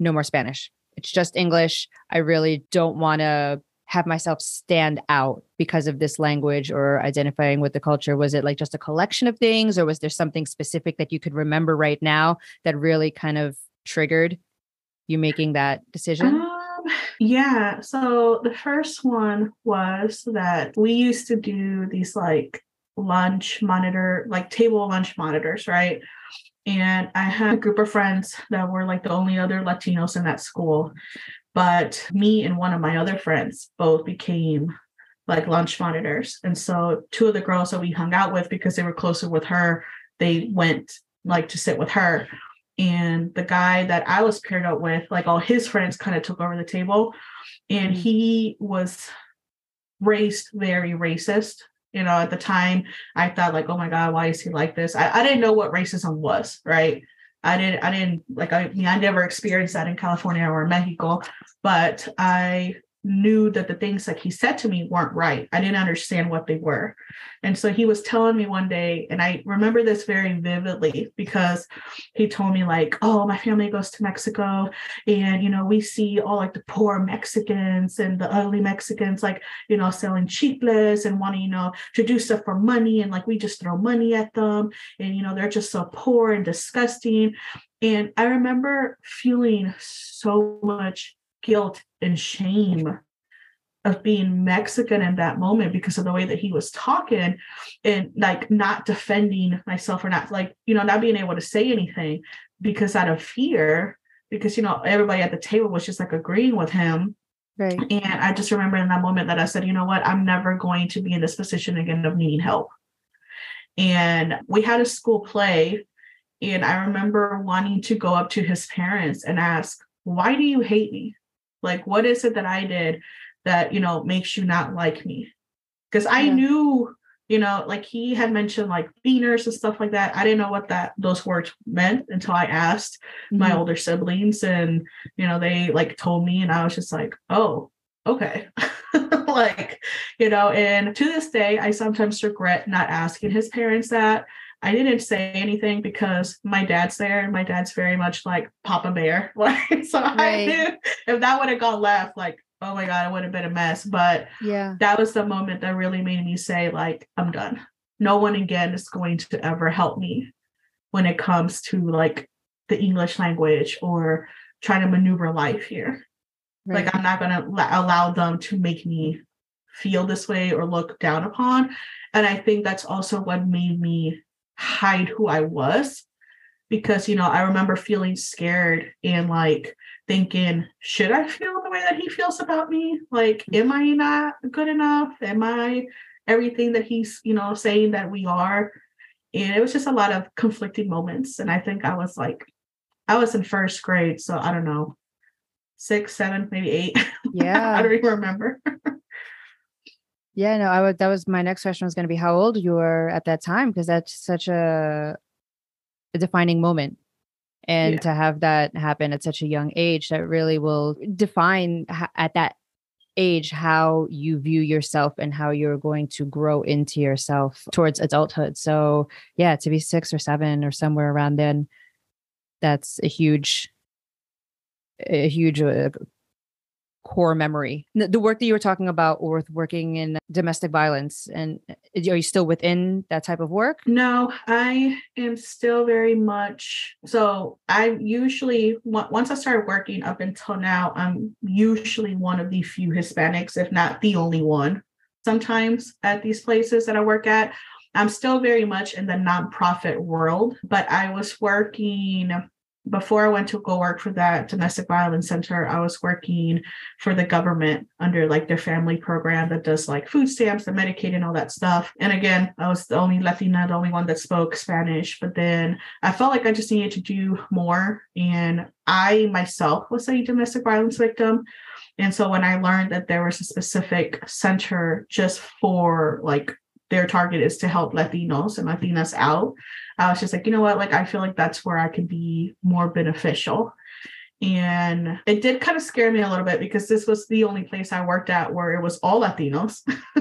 no 0.00 0.12
more 0.12 0.22
Spanish. 0.22 0.70
It's 0.96 1.10
just 1.10 1.36
English. 1.36 1.88
I 2.10 2.18
really 2.18 2.64
don't 2.70 2.98
want 2.98 3.20
to 3.20 3.62
have 3.88 4.06
myself 4.06 4.40
stand 4.42 5.00
out 5.08 5.42
because 5.56 5.86
of 5.86 5.98
this 5.98 6.18
language 6.18 6.70
or 6.70 7.00
identifying 7.02 7.58
with 7.58 7.72
the 7.72 7.80
culture? 7.80 8.18
Was 8.18 8.34
it 8.34 8.44
like 8.44 8.58
just 8.58 8.74
a 8.74 8.78
collection 8.78 9.26
of 9.26 9.38
things, 9.38 9.78
or 9.78 9.86
was 9.86 9.98
there 9.98 10.10
something 10.10 10.44
specific 10.44 10.98
that 10.98 11.10
you 11.10 11.18
could 11.18 11.34
remember 11.34 11.74
right 11.74 12.00
now 12.02 12.36
that 12.64 12.76
really 12.76 13.10
kind 13.10 13.38
of 13.38 13.56
triggered 13.86 14.38
you 15.06 15.16
making 15.16 15.54
that 15.54 15.90
decision? 15.90 16.26
Um, 16.26 16.84
yeah. 17.18 17.80
So 17.80 18.40
the 18.44 18.54
first 18.54 19.04
one 19.04 19.52
was 19.64 20.22
that 20.26 20.76
we 20.76 20.92
used 20.92 21.26
to 21.28 21.36
do 21.36 21.86
these 21.86 22.14
like 22.14 22.62
lunch 22.98 23.62
monitor, 23.62 24.26
like 24.28 24.50
table 24.50 24.86
lunch 24.86 25.16
monitors, 25.16 25.66
right? 25.66 26.02
And 26.66 27.10
I 27.14 27.22
had 27.22 27.54
a 27.54 27.56
group 27.56 27.78
of 27.78 27.90
friends 27.90 28.36
that 28.50 28.70
were 28.70 28.84
like 28.84 29.02
the 29.02 29.10
only 29.10 29.38
other 29.38 29.60
Latinos 29.60 30.14
in 30.14 30.24
that 30.24 30.40
school. 30.40 30.92
But 31.58 32.06
me 32.12 32.44
and 32.44 32.56
one 32.56 32.72
of 32.72 32.80
my 32.80 32.98
other 32.98 33.18
friends 33.18 33.72
both 33.78 34.04
became 34.04 34.72
like 35.26 35.48
lunch 35.48 35.80
monitors. 35.80 36.38
And 36.44 36.56
so 36.56 37.02
two 37.10 37.26
of 37.26 37.34
the 37.34 37.40
girls 37.40 37.72
that 37.72 37.80
we 37.80 37.90
hung 37.90 38.14
out 38.14 38.32
with 38.32 38.48
because 38.48 38.76
they 38.76 38.84
were 38.84 38.92
closer 38.92 39.28
with 39.28 39.42
her, 39.46 39.84
they 40.20 40.50
went 40.52 40.92
like 41.24 41.48
to 41.48 41.58
sit 41.58 41.76
with 41.76 41.90
her. 41.90 42.28
And 42.78 43.34
the 43.34 43.42
guy 43.42 43.84
that 43.86 44.08
I 44.08 44.22
was 44.22 44.38
paired 44.38 44.66
up 44.66 44.80
with, 44.80 45.10
like 45.10 45.26
all 45.26 45.40
his 45.40 45.66
friends 45.66 45.96
kind 45.96 46.16
of 46.16 46.22
took 46.22 46.40
over 46.40 46.56
the 46.56 46.62
table. 46.62 47.12
And 47.68 47.88
mm-hmm. 47.88 48.02
he 48.02 48.56
was 48.60 49.08
raised 50.00 50.50
very 50.54 50.92
racist. 50.92 51.62
You 51.92 52.04
know, 52.04 52.12
at 52.12 52.30
the 52.30 52.36
time 52.36 52.84
I 53.16 53.30
thought 53.30 53.52
like, 53.52 53.68
oh 53.68 53.76
my 53.76 53.88
God, 53.88 54.14
why 54.14 54.28
is 54.28 54.40
he 54.40 54.50
like 54.50 54.76
this? 54.76 54.94
I, 54.94 55.10
I 55.10 55.24
didn't 55.24 55.40
know 55.40 55.54
what 55.54 55.72
racism 55.72 56.18
was, 56.18 56.60
right? 56.64 57.02
I 57.42 57.56
didn't 57.56 57.84
I 57.84 57.90
didn't 57.90 58.24
like 58.34 58.52
I, 58.52 58.64
I 58.64 58.68
mean 58.68 58.86
I 58.86 58.98
never 58.98 59.22
experienced 59.22 59.74
that 59.74 59.86
in 59.86 59.96
California 59.96 60.44
or 60.44 60.66
Mexico, 60.66 61.20
but 61.62 62.08
I 62.18 62.74
knew 63.04 63.50
that 63.50 63.68
the 63.68 63.74
things 63.74 64.04
that 64.06 64.18
he 64.18 64.30
said 64.30 64.58
to 64.58 64.68
me 64.68 64.88
weren't 64.90 65.12
right. 65.12 65.48
I 65.52 65.60
didn't 65.60 65.76
understand 65.76 66.30
what 66.30 66.46
they 66.46 66.56
were. 66.56 66.96
And 67.42 67.56
so 67.56 67.72
he 67.72 67.84
was 67.86 68.02
telling 68.02 68.36
me 68.36 68.46
one 68.46 68.68
day, 68.68 69.06
and 69.10 69.22
I 69.22 69.42
remember 69.46 69.84
this 69.84 70.04
very 70.04 70.32
vividly 70.40 71.12
because 71.16 71.66
he 72.14 72.26
told 72.26 72.52
me, 72.52 72.64
like, 72.64 72.98
oh, 73.00 73.26
my 73.26 73.38
family 73.38 73.70
goes 73.70 73.90
to 73.92 74.02
Mexico, 74.02 74.70
and 75.06 75.42
you 75.42 75.48
know, 75.48 75.64
we 75.64 75.80
see 75.80 76.20
all 76.20 76.36
like 76.36 76.54
the 76.54 76.64
poor 76.66 76.98
Mexicans 76.98 77.98
and 78.00 78.20
the 78.20 78.32
ugly 78.32 78.60
Mexicans, 78.60 79.22
like, 79.22 79.42
you 79.68 79.76
know, 79.76 79.90
selling 79.90 80.26
chicles 80.26 81.04
and 81.04 81.20
wanting, 81.20 81.42
you 81.42 81.48
know, 81.48 81.72
to 81.94 82.02
do 82.02 82.18
stuff 82.18 82.44
for 82.44 82.58
money, 82.58 83.02
and 83.02 83.12
like 83.12 83.26
we 83.26 83.38
just 83.38 83.60
throw 83.60 83.76
money 83.76 84.14
at 84.14 84.34
them, 84.34 84.70
and 84.98 85.14
you 85.14 85.22
know, 85.22 85.34
they're 85.34 85.48
just 85.48 85.70
so 85.70 85.88
poor 85.92 86.32
and 86.32 86.44
disgusting. 86.44 87.34
And 87.80 88.12
I 88.16 88.24
remember 88.24 88.98
feeling 89.04 89.72
so 89.78 90.58
much 90.64 91.16
guilt 91.42 91.82
and 92.00 92.18
shame 92.18 92.98
of 93.84 94.02
being 94.02 94.44
Mexican 94.44 95.02
in 95.02 95.16
that 95.16 95.38
moment 95.38 95.72
because 95.72 95.98
of 95.98 96.04
the 96.04 96.12
way 96.12 96.24
that 96.24 96.38
he 96.38 96.52
was 96.52 96.70
talking 96.70 97.38
and 97.84 98.10
like 98.16 98.50
not 98.50 98.84
defending 98.84 99.60
myself 99.66 100.04
or 100.04 100.08
not 100.08 100.30
like, 100.30 100.56
you 100.66 100.74
know, 100.74 100.82
not 100.82 101.00
being 101.00 101.16
able 101.16 101.34
to 101.34 101.40
say 101.40 101.70
anything 101.72 102.22
because 102.60 102.96
out 102.96 103.08
of 103.08 103.22
fear, 103.22 103.98
because, 104.30 104.56
you 104.56 104.62
know, 104.62 104.80
everybody 104.84 105.22
at 105.22 105.30
the 105.30 105.38
table 105.38 105.68
was 105.68 105.86
just 105.86 106.00
like 106.00 106.12
agreeing 106.12 106.56
with 106.56 106.70
him. 106.70 107.14
Right. 107.56 107.78
And 107.90 108.04
I 108.04 108.32
just 108.32 108.50
remember 108.50 108.76
in 108.76 108.88
that 108.88 109.00
moment 109.02 109.28
that 109.28 109.38
I 109.38 109.44
said, 109.46 109.66
you 109.66 109.72
know 109.72 109.84
what, 109.84 110.06
I'm 110.06 110.24
never 110.24 110.54
going 110.54 110.88
to 110.88 111.00
be 111.00 111.12
in 111.12 111.20
this 111.20 111.34
position 111.36 111.78
again 111.78 112.04
of 112.04 112.16
needing 112.16 112.40
help. 112.40 112.68
And 113.76 114.34
we 114.48 114.62
had 114.62 114.80
a 114.80 114.86
school 114.86 115.20
play. 115.20 115.86
And 116.42 116.64
I 116.64 116.84
remember 116.84 117.40
wanting 117.40 117.82
to 117.82 117.94
go 117.94 118.14
up 118.14 118.30
to 118.30 118.42
his 118.42 118.66
parents 118.66 119.24
and 119.24 119.40
ask, 119.40 119.80
why 120.04 120.36
do 120.36 120.42
you 120.42 120.60
hate 120.60 120.92
me? 120.92 121.16
Like, 121.62 121.86
what 121.86 122.06
is 122.06 122.24
it 122.24 122.34
that 122.34 122.46
I 122.46 122.64
did 122.64 123.00
that, 123.44 123.72
you 123.72 123.80
know, 123.80 124.04
makes 124.04 124.36
you 124.36 124.44
not 124.44 124.74
like 124.74 125.04
me? 125.06 125.32
Because 125.90 126.06
I 126.06 126.22
Yeah. 126.22 126.34
knew, 126.34 126.94
you 127.28 127.38
know, 127.38 127.64
like 127.66 127.84
he 127.84 128.14
had 128.14 128.32
mentioned 128.32 128.68
like 128.68 128.88
beaners 129.06 129.44
and 129.46 129.54
stuff 129.54 129.80
like 129.80 129.92
that. 129.92 130.16
I 130.16 130.24
didn't 130.24 130.38
know 130.38 130.50
what 130.50 130.68
that 130.68 130.92
those 130.98 131.26
words 131.26 131.52
meant 131.66 132.06
until 132.08 132.34
I 132.34 132.44
asked 132.44 132.98
my 133.30 133.50
Mhm. 133.50 133.56
older 133.56 133.76
siblings 133.76 134.42
and 134.42 134.86
you 135.16 135.26
know 135.26 135.38
they 135.38 135.70
like 135.70 135.96
told 135.96 136.24
me 136.24 136.42
and 136.42 136.50
i 136.50 136.64
was 136.64 136.74
just 136.74 136.92
like 136.92 137.14
oh 137.28 137.70
okay 138.06 138.48
like 139.28 139.82
you 140.18 140.28
know 140.30 140.48
and 140.50 140.96
to 140.96 141.04
this 141.04 141.30
day 141.30 141.58
i 141.58 141.70
sometimes 141.70 142.22
regret 142.22 142.66
not 142.68 142.88
asking 142.88 143.30
his 143.30 143.48
parents 143.48 143.88
that 143.90 144.24
i 144.62 144.72
didn't 144.72 145.00
say 145.00 145.30
anything 145.32 145.82
because 145.82 146.38
my 146.44 146.64
dad's 146.64 146.96
there 146.96 147.20
and 147.20 147.32
my 147.32 147.44
dad's 147.44 147.72
very 147.72 147.96
much 147.96 148.24
like 148.26 148.50
papa 148.64 148.90
bear. 148.90 149.32
Like 149.36 149.84
so 149.84 150.00
i 150.02 150.46
knew 150.46 150.66
if 151.14 151.20
that 151.20 151.38
would 151.38 151.48
have 151.48 151.60
gone 151.60 151.80
left 151.80 152.16
like 152.16 152.38
oh 152.60 152.74
my 152.74 152.86
god 152.86 153.06
it 153.06 153.12
would 153.12 153.22
have 153.22 153.32
been 153.32 153.44
a 153.44 153.50
mess. 153.50 153.84
But 153.84 154.28
Yeah. 154.42 154.74
that 154.80 154.98
was 154.98 155.12
the 155.12 155.24
moment 155.24 155.60
that 155.60 155.76
really 155.76 156.02
made 156.02 156.24
me 156.24 156.36
say 156.36 156.70
like 156.70 157.08
i'm 157.16 157.30
done. 157.30 157.60
No 158.00 158.18
one 158.18 158.34
again 158.36 158.74
is 158.74 158.88
going 158.88 159.18
to 159.18 159.44
ever 159.44 159.70
help 159.70 159.98
me 159.98 160.32
when 160.90 161.06
it 161.06 161.18
comes 161.18 161.60
to 161.62 161.76
like 161.90 162.28
the 162.68 162.78
english 162.78 163.18
language 163.18 163.78
or 163.82 164.28
trying 164.60 164.80
to 164.82 164.88
maneuver 164.88 165.32
life 165.32 165.66
here. 165.66 166.04
Right. 166.66 166.84
like 166.84 166.94
i'm 166.94 167.02
not 167.02 167.18
going 167.20 167.30
to 167.30 167.46
allow 167.80 168.10
them 168.10 168.38
to 168.40 168.58
make 168.58 168.84
me 168.84 169.20
feel 169.74 170.04
this 170.04 170.26
way 170.28 170.52
or 170.52 170.66
look 170.66 170.98
down 170.98 171.22
upon. 171.24 171.70
And 172.12 172.26
i 172.26 172.34
think 172.36 172.64
that's 172.64 172.84
also 172.84 173.20
what 173.20 173.46
made 173.46 173.80
me 173.80 174.22
hide 174.58 175.08
who 175.08 175.28
i 175.28 175.40
was 175.40 176.04
because 176.68 177.08
you 177.08 177.16
know 177.16 177.28
i 177.28 177.42
remember 177.42 177.76
feeling 177.76 178.16
scared 178.16 178.92
and 179.02 179.30
like 179.30 179.74
thinking 180.06 180.66
should 180.80 181.12
i 181.12 181.26
feel 181.26 181.62
the 181.62 181.70
way 181.70 181.80
that 181.80 181.96
he 181.96 182.08
feels 182.08 182.40
about 182.40 182.70
me? 182.70 183.00
Like 183.10 183.44
mm. 183.50 183.58
am 183.58 183.72
i 183.72 183.84
not 183.90 184.34
good 184.50 184.68
enough? 184.68 185.14
Am 185.22 185.42
i 185.42 185.86
everything 186.26 186.72
that 186.72 186.84
he's 186.84 187.20
you 187.24 187.34
know 187.34 187.54
saying 187.54 187.92
that 187.92 188.10
we 188.10 188.26
are? 188.26 188.72
And 189.34 189.54
it 189.54 189.60
was 189.60 189.72
just 189.72 189.86
a 189.86 189.92
lot 189.92 190.12
of 190.12 190.34
conflicting 190.36 190.88
moments 190.88 191.38
and 191.38 191.50
i 191.50 191.58
think 191.58 191.84
i 191.84 191.94
was 191.94 192.16
like 192.16 192.46
i 193.06 193.18
was 193.18 193.34
in 193.34 193.44
first 193.44 193.82
grade 193.82 194.20
so 194.20 194.38
i 194.38 194.50
don't 194.50 194.64
know 194.64 194.96
six 195.76 196.16
seven 196.16 196.48
maybe 196.50 196.70
eight. 196.70 196.98
Yeah. 197.34 197.76
i 197.76 197.82
don't 197.82 197.92
even 197.92 198.10
remember 198.10 198.58
Yeah, 200.38 200.56
no, 200.56 200.66
I 200.66 200.80
would 200.82 200.98
that 200.98 201.08
was 201.08 201.26
my 201.26 201.42
next 201.42 201.62
question 201.62 201.84
was 201.84 201.96
going 201.96 202.04
to 202.04 202.08
be 202.08 202.14
how 202.14 202.36
old 202.38 202.56
you 202.56 202.74
were 202.74 203.08
at 203.08 203.24
that 203.24 203.42
time 203.42 203.70
because 203.70 203.88
that's 203.88 204.14
such 204.14 204.46
a, 204.46 205.16
a 206.14 206.18
defining 206.18 206.60
moment. 206.60 206.96
And 207.64 207.94
Yeah. 207.94 208.00
to 208.02 208.14
have 208.14 208.38
that 208.38 208.76
happen 208.76 209.12
at 209.12 209.24
such 209.24 209.42
a 209.42 209.48
young 209.48 209.72
age 209.74 210.10
that 210.10 210.24
really 210.28 210.58
will 210.58 210.94
define 211.16 211.86
h- 211.90 212.08
at 212.14 212.34
that 212.34 212.54
age 213.16 213.50
how 213.50 214.06
you 214.10 214.38
view 214.38 214.60
yourself 214.60 215.14
and 215.18 215.34
how 215.34 215.50
you're 215.50 215.76
going 215.76 216.06
to 216.06 216.24
grow 216.24 216.62
into 216.62 217.00
yourself 217.00 217.66
towards 217.72 217.98
adulthood. 217.98 218.56
So, 218.56 219.08
yeah, 219.34 219.56
to 219.56 219.70
be 219.70 219.80
6 219.80 220.14
or 220.14 220.20
7 220.20 220.64
or 220.64 220.70
somewhere 220.70 221.10
around 221.10 221.34
then 221.34 221.66
that's 222.62 223.00
a 223.02 223.08
huge 223.08 223.72
a 225.04 225.28
huge 225.28 225.60
uh, 225.60 225.90
core 227.04 227.34
memory. 227.34 227.86
The 227.94 228.20
work 228.20 228.38
that 228.38 228.46
you 228.46 228.52
were 228.52 228.58
talking 228.58 228.88
about 228.88 229.22
with 229.22 229.48
working 229.50 229.96
in 229.96 230.18
domestic 230.30 230.70
violence, 230.70 231.28
and 231.32 231.60
uh, 231.70 231.74
are 232.10 232.16
you 232.16 232.22
still 232.22 232.46
within 232.46 233.04
that 233.10 233.24
type 233.24 233.40
of 233.40 233.50
work? 233.50 233.80
No, 233.86 234.32
I 234.46 235.00
am 235.16 235.36
still 235.36 235.84
very 235.86 236.14
much 236.14 236.96
so. 237.06 237.58
I 237.68 237.96
usually 237.98 238.76
once 238.84 239.30
I 239.30 239.34
started 239.34 239.66
working 239.66 240.02
up 240.02 240.20
until 240.20 240.56
now, 240.56 240.92
I'm 240.94 241.34
usually 241.42 242.14
one 242.14 242.40
of 242.40 242.50
the 242.50 242.62
few 242.62 242.90
Hispanics, 242.90 243.56
if 243.56 243.72
not 243.72 244.00
the 244.00 244.16
only 244.16 244.42
one. 244.42 244.82
Sometimes 245.24 245.94
at 246.02 246.22
these 246.22 246.40
places 246.40 246.86
that 246.86 246.96
I 246.96 247.00
work 247.00 247.26
at, 247.26 247.54
I'm 247.94 248.08
still 248.08 248.40
very 248.40 248.64
much 248.64 248.94
in 248.94 249.06
the 249.06 249.14
nonprofit 249.14 249.98
world, 249.98 250.56
but 250.62 250.88
I 250.90 251.10
was 251.12 251.40
working 251.40 252.30
before 252.90 253.24
I 253.24 253.28
went 253.28 253.48
to 253.48 253.60
go 253.60 253.78
work 253.78 254.00
for 254.00 254.10
that 254.12 254.48
domestic 254.48 254.88
violence 254.88 255.28
center. 255.28 255.66
I 255.66 255.80
was 255.80 256.02
working 256.02 256.62
for 256.98 257.14
the 257.14 257.24
government 257.24 257.88
under 258.00 258.28
like 258.28 258.48
their 258.48 258.58
family 258.58 258.96
program 258.96 259.48
that 259.50 259.64
does 259.64 259.88
like 259.88 260.08
food 260.08 260.28
stamps 260.28 260.66
and 260.66 260.76
Medicaid 260.76 261.14
and 261.14 261.24
all 261.24 261.32
that 261.34 261.52
stuff. 261.52 261.92
And 262.00 262.12
again, 262.12 262.54
I 262.58 262.68
was 262.68 262.86
the 262.86 262.96
only 262.96 263.20
Latina, 263.20 263.66
the 263.66 263.74
only 263.74 263.92
one 263.92 264.06
that 264.06 264.18
spoke 264.18 264.56
Spanish. 264.56 265.20
But 265.20 265.34
then 265.34 265.78
I 266.02 266.12
felt 266.12 266.32
like 266.32 266.46
I 266.46 266.52
just 266.52 266.70
needed 266.70 266.92
to 266.92 267.00
do 267.00 267.38
more. 267.50 268.02
And 268.16 268.66
I 268.86 269.28
myself 269.32 269.90
was 269.90 270.08
a 270.08 270.22
domestic 270.22 270.64
violence 270.64 270.96
victim. 270.96 271.44
And 271.98 272.14
so 272.14 272.28
when 272.28 272.44
I 272.44 272.60
learned 272.60 272.92
that 272.92 273.08
there 273.08 273.24
was 273.24 273.40
a 273.40 273.44
specific 273.44 274.26
center 274.28 275.06
just 275.10 275.40
for 275.40 276.20
like 276.22 276.54
their 276.90 277.06
target 277.06 277.42
is 277.42 277.58
to 277.58 277.68
help 277.68 277.92
Latinos 277.92 278.58
and 278.58 278.68
Latinas 278.68 279.14
out, 279.14 279.54
I 279.98 280.10
was 280.10 280.20
just 280.20 280.32
like, 280.32 280.46
you 280.46 280.52
know 280.52 280.60
what? 280.60 280.78
Like, 280.78 280.92
I 280.92 281.04
feel 281.04 281.20
like 281.20 281.36
that's 281.36 281.64
where 281.64 281.76
I 281.78 281.88
could 281.88 282.08
be 282.08 282.54
more 282.62 282.88
beneficial. 282.88 283.72
And 284.40 285.18
it 285.26 285.42
did 285.42 285.60
kind 285.60 285.76
of 285.76 285.82
scare 285.82 286.12
me 286.12 286.22
a 286.22 286.28
little 286.28 286.44
bit 286.44 286.60
because 286.60 286.86
this 286.86 287.06
was 287.06 287.26
the 287.26 287.42
only 287.44 287.64
place 287.64 287.92
I 287.92 288.04
worked 288.04 288.30
at 288.30 288.54
where 288.54 288.74
it 288.74 288.82
was 288.82 288.98
all 288.98 289.20
Latinos. 289.20 289.80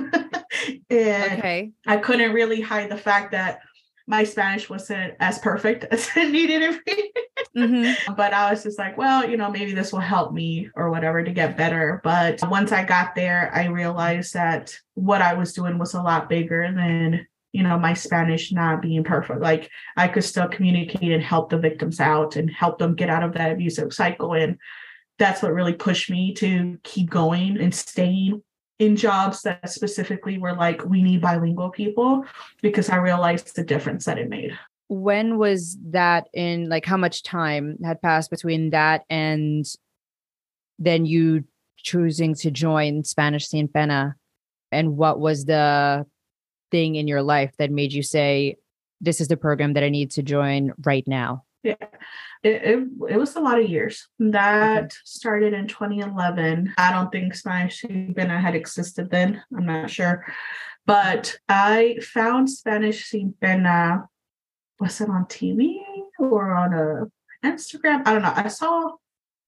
and 0.89 1.37
Okay. 1.37 1.71
I 1.85 1.97
couldn't 1.97 2.33
really 2.33 2.61
hide 2.61 2.89
the 2.89 2.97
fact 2.97 3.31
that 3.33 3.59
my 4.07 4.23
Spanish 4.23 4.69
wasn't 4.69 5.13
as 5.19 5.37
perfect 5.39 5.83
as 5.91 6.09
it 6.15 6.31
needed 6.31 6.61
to 6.61 6.81
be. 6.85 7.11
hmm 7.55 7.91
but 8.15 8.33
I 8.33 8.49
was 8.49 8.63
just 8.63 8.79
like, 8.79 8.97
well, 8.97 9.29
you 9.29 9.37
know, 9.37 9.51
maybe 9.51 9.73
this 9.73 9.91
will 9.91 9.99
help 9.99 10.33
me 10.33 10.69
or 10.75 10.89
whatever 10.89 11.23
to 11.23 11.31
get 11.31 11.57
better. 11.57 12.01
But 12.03 12.39
once 12.49 12.71
I 12.71 12.83
got 12.83 13.15
there, 13.15 13.51
I 13.53 13.65
realized 13.65 14.33
that 14.33 14.75
what 14.95 15.21
I 15.21 15.33
was 15.33 15.53
doing 15.53 15.77
was 15.77 15.93
a 15.93 16.01
lot 16.01 16.29
bigger 16.29 16.71
than, 16.73 17.27
you 17.51 17.63
know, 17.63 17.77
my 17.77 17.93
Spanish 17.93 18.51
not 18.51 18.81
being 18.81 19.03
perfect. 19.03 19.41
Like 19.41 19.69
I 19.97 20.07
could 20.07 20.23
still 20.23 20.47
communicate 20.47 21.11
and 21.11 21.23
help 21.23 21.49
the 21.49 21.59
victims 21.59 21.99
out 21.99 22.37
and 22.37 22.49
help 22.49 22.79
them 22.79 22.95
get 22.95 23.09
out 23.09 23.23
of 23.23 23.33
that 23.33 23.51
abusive 23.51 23.93
cycle. 23.93 24.33
And 24.33 24.57
that's 25.19 25.41
what 25.41 25.53
really 25.53 25.73
pushed 25.73 26.09
me 26.09 26.33
to 26.35 26.77
keep 26.83 27.09
going 27.09 27.59
and 27.59 27.73
staying 27.73 28.41
in 28.79 28.95
jobs 28.95 29.41
that 29.41 29.69
specifically 29.69 30.37
were 30.37 30.53
like, 30.53 30.85
we 30.85 31.01
need 31.01 31.21
bilingual 31.21 31.69
people 31.69 32.25
because 32.61 32.89
I 32.89 32.97
realized 32.97 33.55
the 33.55 33.63
difference 33.63 34.05
that 34.05 34.17
it 34.17 34.29
made. 34.29 34.57
When 34.87 35.37
was 35.37 35.77
that 35.87 36.27
in? 36.33 36.69
Like, 36.69 36.85
how 36.85 36.97
much 36.97 37.23
time 37.23 37.77
had 37.83 38.01
passed 38.01 38.29
between 38.29 38.69
that 38.69 39.03
and 39.09 39.65
then 40.79 41.05
you 41.05 41.43
choosing 41.77 42.35
to 42.35 42.51
join 42.51 43.03
Spanish 43.03 43.47
Sin 43.47 43.67
Pena? 43.67 44.15
And 44.71 44.95
what 44.95 45.19
was 45.19 45.45
the 45.45 46.05
thing 46.71 46.95
in 46.95 47.07
your 47.07 47.23
life 47.23 47.53
that 47.57 47.71
made 47.71 47.93
you 47.93 48.03
say, 48.03 48.57
"This 49.01 49.19
is 49.19 49.27
the 49.27 49.37
program 49.37 49.73
that 49.73 49.83
I 49.83 49.89
need 49.89 50.11
to 50.11 50.23
join 50.23 50.71
right 50.85 51.07
now"? 51.07 51.43
Yeah, 51.67 51.87
it, 52.43 52.61
it, 52.63 52.87
it 53.09 53.17
was 53.17 53.35
a 53.35 53.41
lot 53.41 53.59
of 53.59 53.69
years. 53.69 54.07
That 54.19 54.93
started 55.03 55.53
in 55.53 55.67
2011. 55.67 56.73
I 56.77 56.91
don't 56.93 57.11
think 57.11 57.35
Spanish 57.35 57.81
Sin 57.81 58.13
had 58.15 58.55
existed 58.55 59.09
then. 59.11 59.43
I'm 59.53 59.65
not 59.65 59.89
sure. 59.89 60.25
But 60.85 61.37
I 61.49 61.97
found 62.01 62.49
Spanish 62.49 63.13
Pena, 63.41 64.07
was 64.79 65.01
it 65.01 65.09
on 65.09 65.25
TV 65.25 65.81
or 66.19 66.55
on 66.55 66.73
a 66.73 67.45
Instagram? 67.45 68.03
I 68.07 68.13
don't 68.13 68.21
know. 68.21 68.33
I 68.33 68.47
saw 68.47 68.93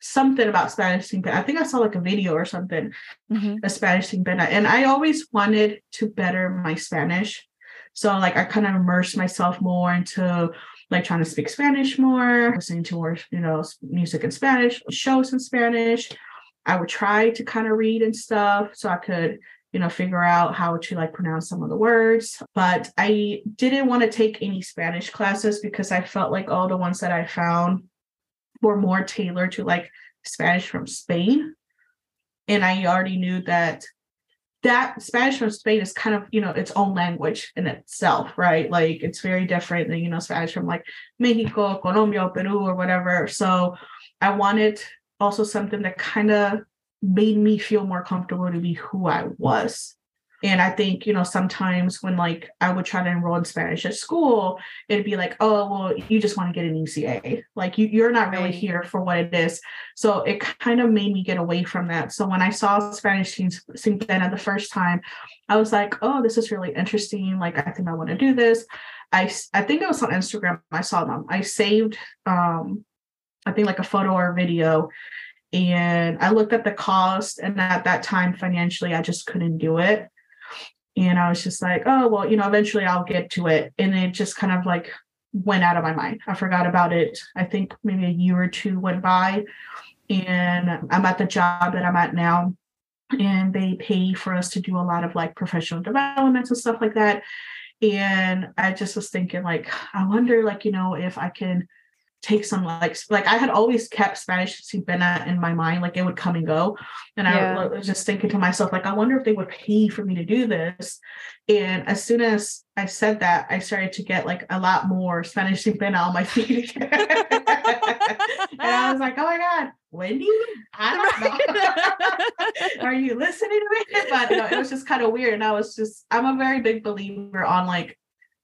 something 0.02 0.50
about 0.50 0.74
Spanish 0.74 1.10
Pena. 1.10 1.32
I 1.32 1.42
think 1.44 1.58
I 1.58 1.64
saw 1.64 1.78
like 1.78 1.96
a 1.96 2.02
video 2.02 2.34
or 2.34 2.44
something 2.44 2.92
mm-hmm. 3.32 3.56
a 3.64 3.70
Spanish 3.70 4.12
Pena. 4.12 4.44
And 4.44 4.68
I 4.68 4.84
always 4.84 5.28
wanted 5.32 5.80
to 5.94 6.10
better 6.10 6.50
my 6.50 6.76
Spanish. 6.76 7.48
So 7.94 8.12
like 8.18 8.36
I 8.36 8.44
kind 8.44 8.68
of 8.68 8.76
immersed 8.76 9.16
myself 9.16 9.62
more 9.62 9.94
into 9.94 10.52
like 10.91 11.03
trying 11.03 11.24
to 11.24 11.29
speak 11.29 11.50
Spanish 11.50 12.00
more, 12.00 12.53
listening 12.55 12.84
to 12.86 12.96
more, 12.96 13.17
you 13.31 13.39
know, 13.39 13.63
music 13.81 14.24
in 14.24 14.31
Spanish, 14.31 14.81
shows 14.89 15.34
in 15.34 15.39
Spanish. 15.39 16.10
I 16.65 16.79
would 16.79 16.89
try 16.89 17.29
to 17.31 17.43
kind 17.43 17.67
of 17.67 17.77
read 17.77 18.01
and 18.01 18.15
stuff 18.15 18.75
so 18.75 18.89
I 18.89 18.98
could, 18.98 19.39
you 19.72 19.79
know, 19.79 19.89
figure 19.89 20.24
out 20.24 20.55
how 20.55 20.77
to 20.77 20.96
like 20.96 21.13
pronounce 21.13 21.50
some 21.50 21.63
of 21.63 21.69
the 21.69 21.77
words. 21.77 22.41
But 22.55 22.91
I 22.98 23.41
didn't 23.55 23.88
want 23.88 24.03
to 24.03 24.10
take 24.12 24.41
any 24.41 24.62
Spanish 24.62 25.10
classes 25.10 25.60
because 25.60 25.91
I 25.91 26.01
felt 26.01 26.31
like 26.31 26.50
all 26.50 26.67
the 26.67 26.77
ones 26.77 27.00
that 27.00 27.12
I 27.12 27.25
found 27.25 27.84
were 28.62 28.77
more 28.77 29.03
tailored 29.03 29.53
to 29.53 29.63
like 29.63 29.89
Spanish 30.25 30.67
from 30.67 30.86
Spain 30.88 31.55
And 32.48 32.65
I 32.65 32.86
already 32.86 33.17
knew 33.17 33.41
that 33.43 33.86
that 34.63 35.01
Spanish 35.01 35.38
from 35.38 35.51
Spain 35.51 35.82
is 35.82 35.94
kind 35.94 36.16
of, 36.16 36.24
you 36.32 36.42
know, 36.42 36.51
its 36.51 36.72
own 36.72 36.94
language 36.94 37.51
in 37.56 37.66
itself, 37.68 38.38
right? 38.38 38.70
Like 38.70 39.04
it's 39.04 39.22
very 39.22 39.46
different 39.46 39.89
than, 39.89 40.00
you 40.00 40.10
know, 40.10 40.20
Spanish 40.20 40.54
from 40.54 40.66
like 40.66 40.84
Mexico, 41.18 41.78
Colombia, 41.78 42.30
Peru, 42.34 42.60
or 42.60 42.75
whatever. 42.75 43.28
So 43.28 43.75
I 44.20 44.32
wanted 44.32 44.82
also 45.20 45.44
something 45.44 45.82
that 45.84 45.98
kind 45.98 46.32
of 46.32 46.60
made 47.01 47.38
me 47.38 47.58
feel 47.58 47.86
more 47.86 48.04
comfortable 48.04 48.51
to 48.51 48.60
be 48.60 48.74
who 48.74 49.08
I 49.08 49.28
was. 49.38 49.96
And 50.41 50.62
I 50.62 50.69
think, 50.69 51.05
you 51.05 51.13
know, 51.13 51.24
sometimes 51.24 52.01
when 52.01 52.15
like 52.15 52.50
I 52.62 52.72
would 52.72 52.86
try 52.86 53.03
to 53.03 53.10
enroll 53.10 53.36
in 53.36 53.46
Spanish 53.46 53.86
at 53.86 53.96
school, 53.96 54.60
it'd 54.88 55.05
be 55.05 55.17
like, 55.17 55.36
oh, 55.39 55.69
well, 55.69 55.98
you 56.08 56.22
just 56.22 56.38
want 56.38 56.53
to 56.53 56.58
get 56.58 56.69
an 56.69 56.75
ECA. 56.75 57.43
Like 57.55 57.77
you, 57.77 57.88
you're 57.88 58.12
not 58.12 58.31
really 58.31 58.51
here 58.51 58.84
for 58.84 59.01
what 59.01 59.17
it 59.17 59.34
is. 59.34 59.60
So 59.96 60.22
it 60.22 60.39
kind 60.39 60.79
of 60.79 60.91
made 60.91 61.12
me 61.12 61.24
get 61.24 61.38
away 61.38 61.63
from 61.63 61.89
that. 61.89 62.13
So 62.13 62.25
when 62.25 62.41
I 62.41 62.51
saw 62.51 62.91
Spanish 62.91 63.39
Sin 63.75 64.00
Pena 64.00 64.29
the 64.29 64.38
first 64.38 64.72
time, 64.72 65.01
I 65.50 65.58
was 65.58 65.74
like, 65.74 65.96
oh, 66.01 66.24
this 66.24 66.38
is 66.38 66.51
really 66.51 66.74
interesting. 66.74 67.38
Like, 67.38 67.58
I 67.58 67.72
think 67.72 67.89
I 67.89 67.93
want 67.93 68.10
to 68.10 68.15
do 68.15 68.34
this. 68.34 68.65
I, 69.12 69.24
I 69.53 69.63
think 69.63 69.81
it 69.81 69.88
was 69.88 70.03
on 70.03 70.12
Instagram. 70.12 70.62
I 70.72 70.81
saw 70.81 71.03
them. 71.03 71.25
I 71.27 71.41
saved, 71.41 71.98
um, 72.25 72.86
I 73.46 73.51
think 73.51 73.67
like 73.67 73.79
a 73.79 73.84
photo 73.84 74.12
or 74.12 74.31
a 74.31 74.36
video 74.36 74.89
and 75.51 76.19
I 76.19 76.29
looked 76.29 76.53
at 76.53 76.63
the 76.63 76.72
cost 76.72 77.39
and 77.39 77.60
at 77.60 77.86
that 77.86 78.03
time 78.03 78.34
financially 78.36 78.93
I 78.93 79.01
just 79.01 79.25
couldn't 79.25 79.58
do 79.58 79.79
it 79.79 80.08
and 80.98 81.19
I 81.19 81.29
was 81.29 81.43
just 81.43 81.62
like, 81.62 81.84
oh, 81.86 82.08
well, 82.08 82.29
you 82.29 82.38
know, 82.38 82.48
eventually 82.48 82.86
I'll 82.86 83.03
get 83.03 83.29
to 83.31 83.48
it. 83.48 83.74
And 83.77 83.96
it 83.96 84.12
just 84.12 84.36
kind 84.36 84.51
of 84.51 84.65
like 84.65 84.91
went 85.34 85.63
out 85.63 85.77
of 85.77 85.84
my 85.84 85.93
mind. 85.93 86.22
I 86.27 86.34
forgot 86.34 86.65
about 86.65 86.91
it. 86.91 87.17
I 87.36 87.43
think 87.43 87.74
maybe 87.84 88.05
a 88.05 88.10
year 88.10 88.41
or 88.41 88.48
two 88.48 88.79
went 88.79 89.01
by. 89.01 89.46
And 90.10 90.88
I'm 90.89 91.05
at 91.05 91.17
the 91.17 91.25
job 91.25 91.74
that 91.74 91.86
I'm 91.86 91.96
at 91.96 92.13
now. 92.13 92.55
And 93.17 93.53
they 93.53 93.75
pay 93.75 94.13
for 94.13 94.34
us 94.34 94.50
to 94.51 94.60
do 94.60 94.77
a 94.77 94.81
lot 94.81 95.03
of 95.03 95.15
like 95.15 95.36
professional 95.36 95.81
developments 95.81 96.50
and 96.50 96.58
stuff 96.58 96.81
like 96.81 96.96
that. 96.96 97.24
And 97.81 98.50
I 98.58 98.74
just 98.74 98.96
was 98.96 99.10
thinking, 99.10 99.43
like, 99.43 99.72
I 99.93 100.05
wonder, 100.05 100.43
like, 100.43 100.65
you 100.65 100.72
know, 100.72 100.96
if 100.96 101.17
I 101.17 101.29
can 101.29 101.67
take 102.22 102.44
some 102.44 102.66
like 102.66 102.98
like 103.10 103.28
I 103.28 103.38
had 103.38 103.50
always 103.50 103.88
kept 103.88 104.18
Spanish 104.18 104.62
Sin 104.64 104.84
in 104.88 105.40
my 105.40 105.54
mind, 105.54 105.82
like 105.82 105.98
it 105.98 106.04
would 106.04 106.18
come 106.18 106.36
and 106.36 106.46
go. 106.46 106.78
And 107.16 107.28
yeah. 107.28 107.58
I 107.58 107.68
was 107.68 107.86
just 107.86 108.06
thinking 108.06 108.30
to 108.32 108.38
myself, 108.38 108.72
like, 108.72 108.86
I 108.86 108.94
wonder 108.94 109.18
if 109.18 109.24
they 109.24 109.34
would 109.34 109.50
pay 109.50 109.88
for 109.88 110.04
me 110.04 110.16
to 110.16 110.26
do 110.26 110.48
this. 110.48 111.00
And 111.48 111.88
as 111.88 112.04
soon 112.04 112.22
as 112.22 112.64
I 112.78 112.86
said 112.86 113.22
that, 113.22 113.48
I 113.50 113.60
started 113.60 113.94
to 113.94 114.04
get 114.04 114.26
like 114.26 114.46
a 114.50 114.60
lot 114.60 114.88
more 114.88 115.24
Spanish 115.24 115.64
Sin 115.64 115.78
on 115.96 116.14
my 116.14 116.24
feet. 116.36 116.76
and 116.76 116.90
I 118.60 118.92
was 118.92 119.00
like, 119.00 119.18
oh 119.18 119.24
my 119.24 119.38
God, 119.38 119.72
Wendy? 119.92 120.28
I 120.74 120.96
don't 120.96 121.20
know. 122.80 122.82
Are 122.88 122.94
you 122.94 123.16
listening 123.16 123.60
to 123.60 123.70
me? 123.72 124.02
But 124.10 124.32
no, 124.32 124.46
it 124.46 124.58
was 124.58 124.70
just 124.70 124.88
kind 124.88 125.04
of 125.04 125.12
weird. 125.12 125.34
And 125.34 125.44
I 125.44 125.52
was 125.52 125.76
just, 125.76 126.06
I'm 126.12 126.26
a 126.26 126.38
very 126.38 126.62
big 126.62 126.84
believer 126.84 127.44
on 127.44 127.68
like 127.68 127.99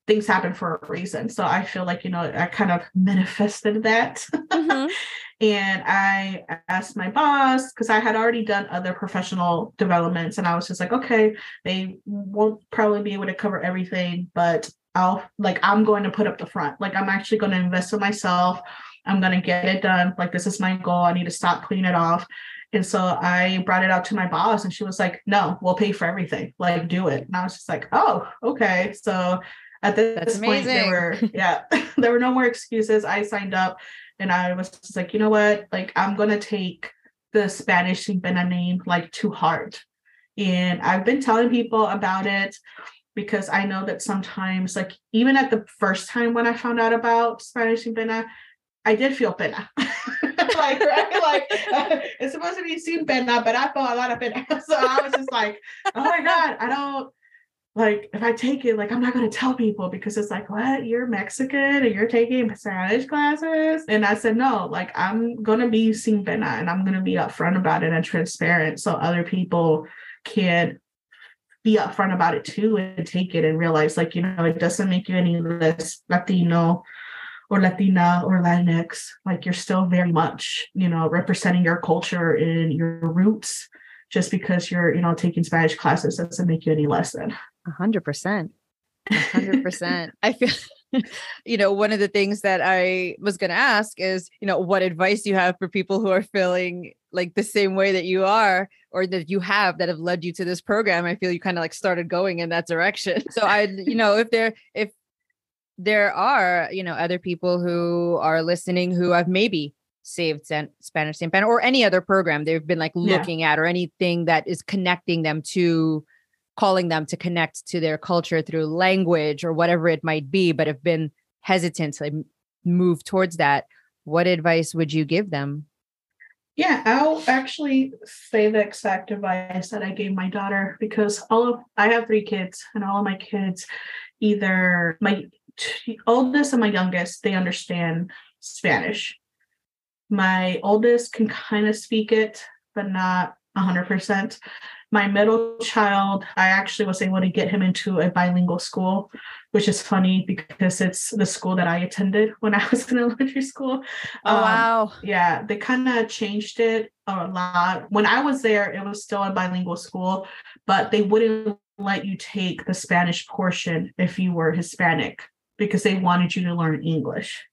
things 0.07 0.27
happen 0.27 0.53
for 0.53 0.79
a 0.81 0.87
reason. 0.87 1.29
So 1.29 1.43
I 1.43 1.63
feel 1.63 1.85
like, 1.85 2.03
you 2.03 2.11
know, 2.11 2.21
I 2.21 2.45
kind 2.45 2.71
of 2.71 2.81
manifested 2.93 3.83
that. 3.83 4.25
Mm-hmm. 4.33 4.87
and 5.41 5.83
I 5.85 6.43
asked 6.69 6.95
my 6.95 7.09
boss, 7.09 7.71
because 7.71 7.89
I 7.89 7.99
had 7.99 8.15
already 8.15 8.45
done 8.45 8.67
other 8.69 8.93
professional 8.93 9.73
developments, 9.77 10.37
and 10.37 10.47
I 10.47 10.55
was 10.55 10.67
just 10.67 10.79
like, 10.79 10.93
okay, 10.93 11.35
they 11.63 11.97
won't 12.05 12.61
probably 12.71 13.01
be 13.01 13.13
able 13.13 13.25
to 13.25 13.33
cover 13.33 13.61
everything, 13.61 14.29
but 14.33 14.69
I'll 14.93 15.23
like, 15.37 15.59
I'm 15.61 15.83
going 15.83 16.03
to 16.03 16.11
put 16.11 16.27
up 16.27 16.37
the 16.37 16.45
front. 16.45 16.79
Like, 16.79 16.95
I'm 16.95 17.09
actually 17.09 17.39
going 17.39 17.51
to 17.51 17.59
invest 17.59 17.91
in 17.91 17.99
myself. 17.99 18.61
I'm 19.05 19.19
going 19.19 19.39
to 19.39 19.45
get 19.45 19.65
it 19.65 19.81
done. 19.81 20.13
Like, 20.17 20.31
this 20.31 20.47
is 20.47 20.59
my 20.59 20.77
goal. 20.77 21.03
I 21.03 21.13
need 21.13 21.25
to 21.25 21.31
stop 21.31 21.67
putting 21.67 21.85
it 21.85 21.95
off. 21.95 22.25
And 22.73 22.85
so 22.85 22.99
I 22.99 23.63
brought 23.65 23.83
it 23.83 23.91
out 23.91 24.05
to 24.05 24.15
my 24.15 24.27
boss, 24.27 24.63
and 24.63 24.73
she 24.73 24.83
was 24.83 24.99
like, 24.99 25.21
no, 25.25 25.57
we'll 25.61 25.75
pay 25.75 25.91
for 25.91 26.05
everything. 26.05 26.53
Like, 26.59 26.87
do 26.87 27.07
it. 27.07 27.25
And 27.25 27.35
I 27.35 27.43
was 27.43 27.53
just 27.53 27.69
like, 27.69 27.87
oh, 27.91 28.27
okay. 28.43 28.93
So 29.01 29.39
at 29.85 29.95
this 29.95 30.15
That's 30.15 30.33
point 30.39 30.63
amazing. 30.63 30.65
there 30.65 30.89
were 30.89 31.17
yeah 31.33 31.61
there 31.97 32.11
were 32.11 32.19
no 32.19 32.33
more 32.33 32.45
excuses. 32.45 33.05
I 33.05 33.23
signed 33.23 33.53
up 33.53 33.79
and 34.19 34.31
i 34.31 34.53
was 34.53 34.69
just 34.69 34.95
like 34.95 35.13
you 35.13 35.19
know 35.19 35.29
what? 35.29 35.67
Like 35.71 35.91
i'm 35.95 36.15
gonna 36.15 36.39
take 36.39 36.91
the 37.33 37.49
spanish 37.49 38.07
Pena 38.07 38.45
name 38.45 38.81
like 38.85 39.11
to 39.13 39.31
heart. 39.31 39.81
And 40.37 40.81
i've 40.81 41.05
been 41.05 41.21
telling 41.21 41.49
people 41.49 41.85
about 41.87 42.25
it 42.25 42.55
because 43.15 43.47
i 43.49 43.65
know 43.65 43.85
that 43.85 44.01
sometimes 44.01 44.75
like 44.75 44.93
even 45.13 45.37
at 45.37 45.49
the 45.49 45.65
first 45.79 46.09
time 46.09 46.33
when 46.33 46.47
i 46.47 46.53
found 46.53 46.79
out 46.79 46.93
about 46.93 47.41
spanish 47.41 47.85
Pena, 47.85 48.25
i 48.83 48.95
did 48.95 49.15
feel 49.15 49.33
pena. 49.33 49.69
Like 50.57 50.79
right? 50.79 51.21
Like 51.21 51.47
uh, 51.73 51.99
it's 52.19 52.33
supposed 52.33 52.57
to 52.57 52.63
be 52.63 52.79
sin 52.79 53.05
pena 53.05 53.41
but 53.43 53.55
i 53.55 53.71
felt 53.73 53.91
a 53.91 53.95
lot 53.95 54.11
of 54.11 54.19
pena. 54.19 54.45
So 54.67 54.75
i 54.75 55.01
was 55.01 55.13
just 55.13 55.31
like 55.31 55.59
oh 55.93 56.03
my 56.03 56.21
god 56.23 56.57
i 56.59 56.67
don't 56.69 57.09
like 57.75 58.09
if 58.13 58.23
I 58.23 58.31
take 58.31 58.63
it, 58.63 58.77
like 58.77 58.93
I'm 58.93 59.01
not 59.01 59.13
gonna 59.13 59.29
tell 59.29 59.53
people 59.53 59.89
because 59.89 60.17
it's 60.17 60.31
like, 60.31 60.49
what? 60.49 60.85
You're 60.85 61.07
Mexican 61.07 61.85
and 61.85 61.93
you're 61.93 62.07
taking 62.07 62.53
Spanish 62.55 63.05
classes? 63.05 63.83
And 63.89 64.05
I 64.05 64.15
said, 64.15 64.37
no, 64.37 64.67
like 64.67 64.97
I'm 64.97 65.43
gonna 65.43 65.67
be 65.67 65.91
sin 65.91 66.23
pena 66.23 66.45
and 66.45 66.69
I'm 66.69 66.85
gonna 66.85 67.01
be 67.01 67.15
upfront 67.15 67.57
about 67.57 67.83
it 67.83 67.91
and 67.91 68.03
transparent 68.03 68.79
so 68.79 68.93
other 68.93 69.23
people 69.23 69.87
can 70.23 70.79
be 71.65 71.75
upfront 71.75 72.13
about 72.13 72.35
it 72.35 72.45
too 72.45 72.77
and 72.77 73.05
take 73.05 73.35
it 73.35 73.43
and 73.43 73.57
realize 73.57 73.97
like, 73.97 74.15
you 74.15 74.21
know, 74.21 74.45
it 74.45 74.57
doesn't 74.57 74.89
make 74.89 75.09
you 75.09 75.17
any 75.17 75.41
less 75.41 76.01
Latino 76.07 76.81
or 77.49 77.59
Latina 77.59 78.23
or 78.25 78.41
Latinx. 78.41 79.05
Like 79.25 79.45
you're 79.45 79.53
still 79.53 79.85
very 79.85 80.13
much, 80.13 80.65
you 80.73 80.87
know, 80.87 81.09
representing 81.09 81.65
your 81.65 81.77
culture 81.77 82.35
and 82.35 82.71
your 82.71 82.99
roots 82.99 83.67
just 84.09 84.31
because 84.31 84.71
you're, 84.71 84.95
you 84.95 85.01
know, 85.01 85.13
taking 85.13 85.43
Spanish 85.43 85.75
classes 85.75 86.15
doesn't 86.15 86.47
make 86.47 86.65
you 86.65 86.71
any 86.71 86.87
less 86.87 87.11
than. 87.11 87.35
A 87.67 87.71
hundred 87.71 88.03
percent. 88.03 88.51
A 89.11 89.19
hundred 89.19 89.63
percent. 89.63 90.13
I 90.23 90.33
feel 90.33 90.49
you 91.45 91.57
know, 91.57 91.71
one 91.71 91.91
of 91.91 91.99
the 91.99 92.07
things 92.07 92.41
that 92.41 92.61
I 92.63 93.15
was 93.19 93.37
going 93.37 93.49
to 93.49 93.55
ask 93.55 93.99
is, 93.99 94.29
you 94.39 94.47
know, 94.47 94.59
what 94.59 94.81
advice 94.81 95.25
you 95.25 95.35
have 95.35 95.55
for 95.57 95.67
people 95.67 95.99
who 95.99 96.09
are 96.09 96.21
feeling 96.21 96.93
like 97.11 97.33
the 97.35 97.43
same 97.43 97.75
way 97.75 97.91
that 97.93 98.05
you 98.05 98.25
are 98.25 98.69
or 98.91 99.07
that 99.07 99.29
you 99.29 99.39
have 99.39 99.77
that 99.77 99.89
have 99.89 99.99
led 99.99 100.23
you 100.23 100.33
to 100.33 100.45
this 100.45 100.61
program. 100.61 101.05
I 101.05 101.15
feel 101.15 101.31
you 101.31 101.39
kind 101.39 101.57
of 101.57 101.61
like 101.61 101.73
started 101.73 102.07
going 102.09 102.39
in 102.39 102.49
that 102.49 102.67
direction. 102.67 103.23
So 103.31 103.41
I, 103.41 103.63
you 103.63 103.95
know, 103.95 104.17
if 104.17 104.31
there, 104.31 104.53
if 104.73 104.91
there 105.77 106.13
are, 106.13 106.69
you 106.71 106.83
know, 106.83 106.93
other 106.93 107.19
people 107.19 107.61
who 107.61 108.17
are 108.21 108.41
listening 108.41 108.91
who 108.91 109.11
have 109.11 109.27
maybe 109.27 109.73
saved 110.03 110.45
Spanish 110.81 111.17
Sin 111.17 111.31
Pena 111.31 111.47
or 111.47 111.61
any 111.61 111.83
other 111.83 111.99
program 111.99 112.45
they've 112.45 112.65
been 112.65 112.77
like 112.77 112.91
looking 112.93 113.39
yeah. 113.39 113.53
at 113.53 113.59
or 113.59 113.65
anything 113.65 114.25
that 114.25 114.47
is 114.47 114.61
connecting 114.61 115.23
them 115.23 115.41
to 115.41 116.05
calling 116.57 116.87
them 116.87 117.05
to 117.07 117.17
connect 117.17 117.67
to 117.67 117.79
their 117.79 117.97
culture 117.97 118.41
through 118.41 118.65
language 118.65 119.43
or 119.43 119.53
whatever 119.53 119.87
it 119.87 120.03
might 120.03 120.31
be, 120.31 120.51
but 120.51 120.67
have 120.67 120.83
been 120.83 121.11
hesitant 121.41 121.95
to 121.95 122.25
move 122.63 123.03
towards 123.03 123.37
that, 123.37 123.65
what 124.03 124.27
advice 124.27 124.73
would 124.73 124.93
you 124.93 125.05
give 125.05 125.29
them? 125.29 125.65
Yeah, 126.55 126.81
I'll 126.85 127.21
actually 127.27 127.93
say 128.05 128.49
the 128.49 128.61
exact 128.61 129.11
advice 129.11 129.69
that 129.69 129.83
I 129.83 129.91
gave 129.91 130.13
my 130.13 130.29
daughter 130.29 130.77
because 130.79 131.21
all 131.29 131.53
of 131.53 131.59
I 131.75 131.89
have 131.89 132.07
three 132.07 132.23
kids 132.23 132.63
and 132.73 132.83
all 132.83 132.99
of 132.99 133.03
my 133.03 133.17
kids 133.17 133.67
either 134.21 134.97
my 135.01 135.25
oldest 136.07 136.53
and 136.53 136.61
my 136.61 136.71
youngest 136.71 137.23
they 137.23 137.33
understand 137.33 138.11
Spanish. 138.39 139.19
My 140.09 140.61
oldest 140.63 141.11
can 141.11 141.27
kind 141.27 141.67
of 141.67 141.75
speak 141.75 142.13
it 142.13 142.45
but 142.73 142.89
not 142.89 143.35
100% 143.57 144.39
my 144.95 145.07
middle 145.09 145.57
child, 145.57 146.23
I 146.37 146.47
actually 146.47 146.85
was 146.85 147.01
able 147.01 147.19
to 147.19 147.27
get 147.27 147.51
him 147.51 147.61
into 147.61 147.99
a 147.99 148.09
bilingual 148.09 148.59
school, 148.59 149.11
which 149.51 149.67
is 149.67 149.81
funny 149.81 150.23
because 150.25 150.79
it's 150.79 151.09
the 151.09 151.25
school 151.25 151.57
that 151.57 151.67
I 151.67 151.79
attended 151.79 152.31
when 152.39 152.55
I 152.55 152.65
was 152.71 152.89
in 152.89 152.97
elementary 152.97 153.41
school. 153.41 153.83
Oh, 154.23 154.35
um, 154.35 154.41
wow. 154.41 154.93
Yeah, 155.03 155.43
they 155.43 155.57
kind 155.57 155.89
of 155.89 156.07
changed 156.07 156.61
it 156.61 156.93
a 157.07 157.27
lot. 157.27 157.87
When 157.89 158.05
I 158.05 158.21
was 158.21 158.41
there, 158.41 158.71
it 158.71 158.85
was 158.85 159.03
still 159.03 159.21
a 159.21 159.31
bilingual 159.31 159.75
school, 159.75 160.27
but 160.65 160.91
they 160.91 161.01
wouldn't 161.01 161.59
let 161.77 162.05
you 162.05 162.15
take 162.15 162.65
the 162.65 162.73
Spanish 162.73 163.27
portion 163.27 163.93
if 163.97 164.17
you 164.17 164.31
were 164.31 164.53
Hispanic 164.53 165.21
because 165.57 165.83
they 165.83 165.95
wanted 165.95 166.33
you 166.37 166.45
to 166.45 166.55
learn 166.55 166.87
English. 166.87 167.43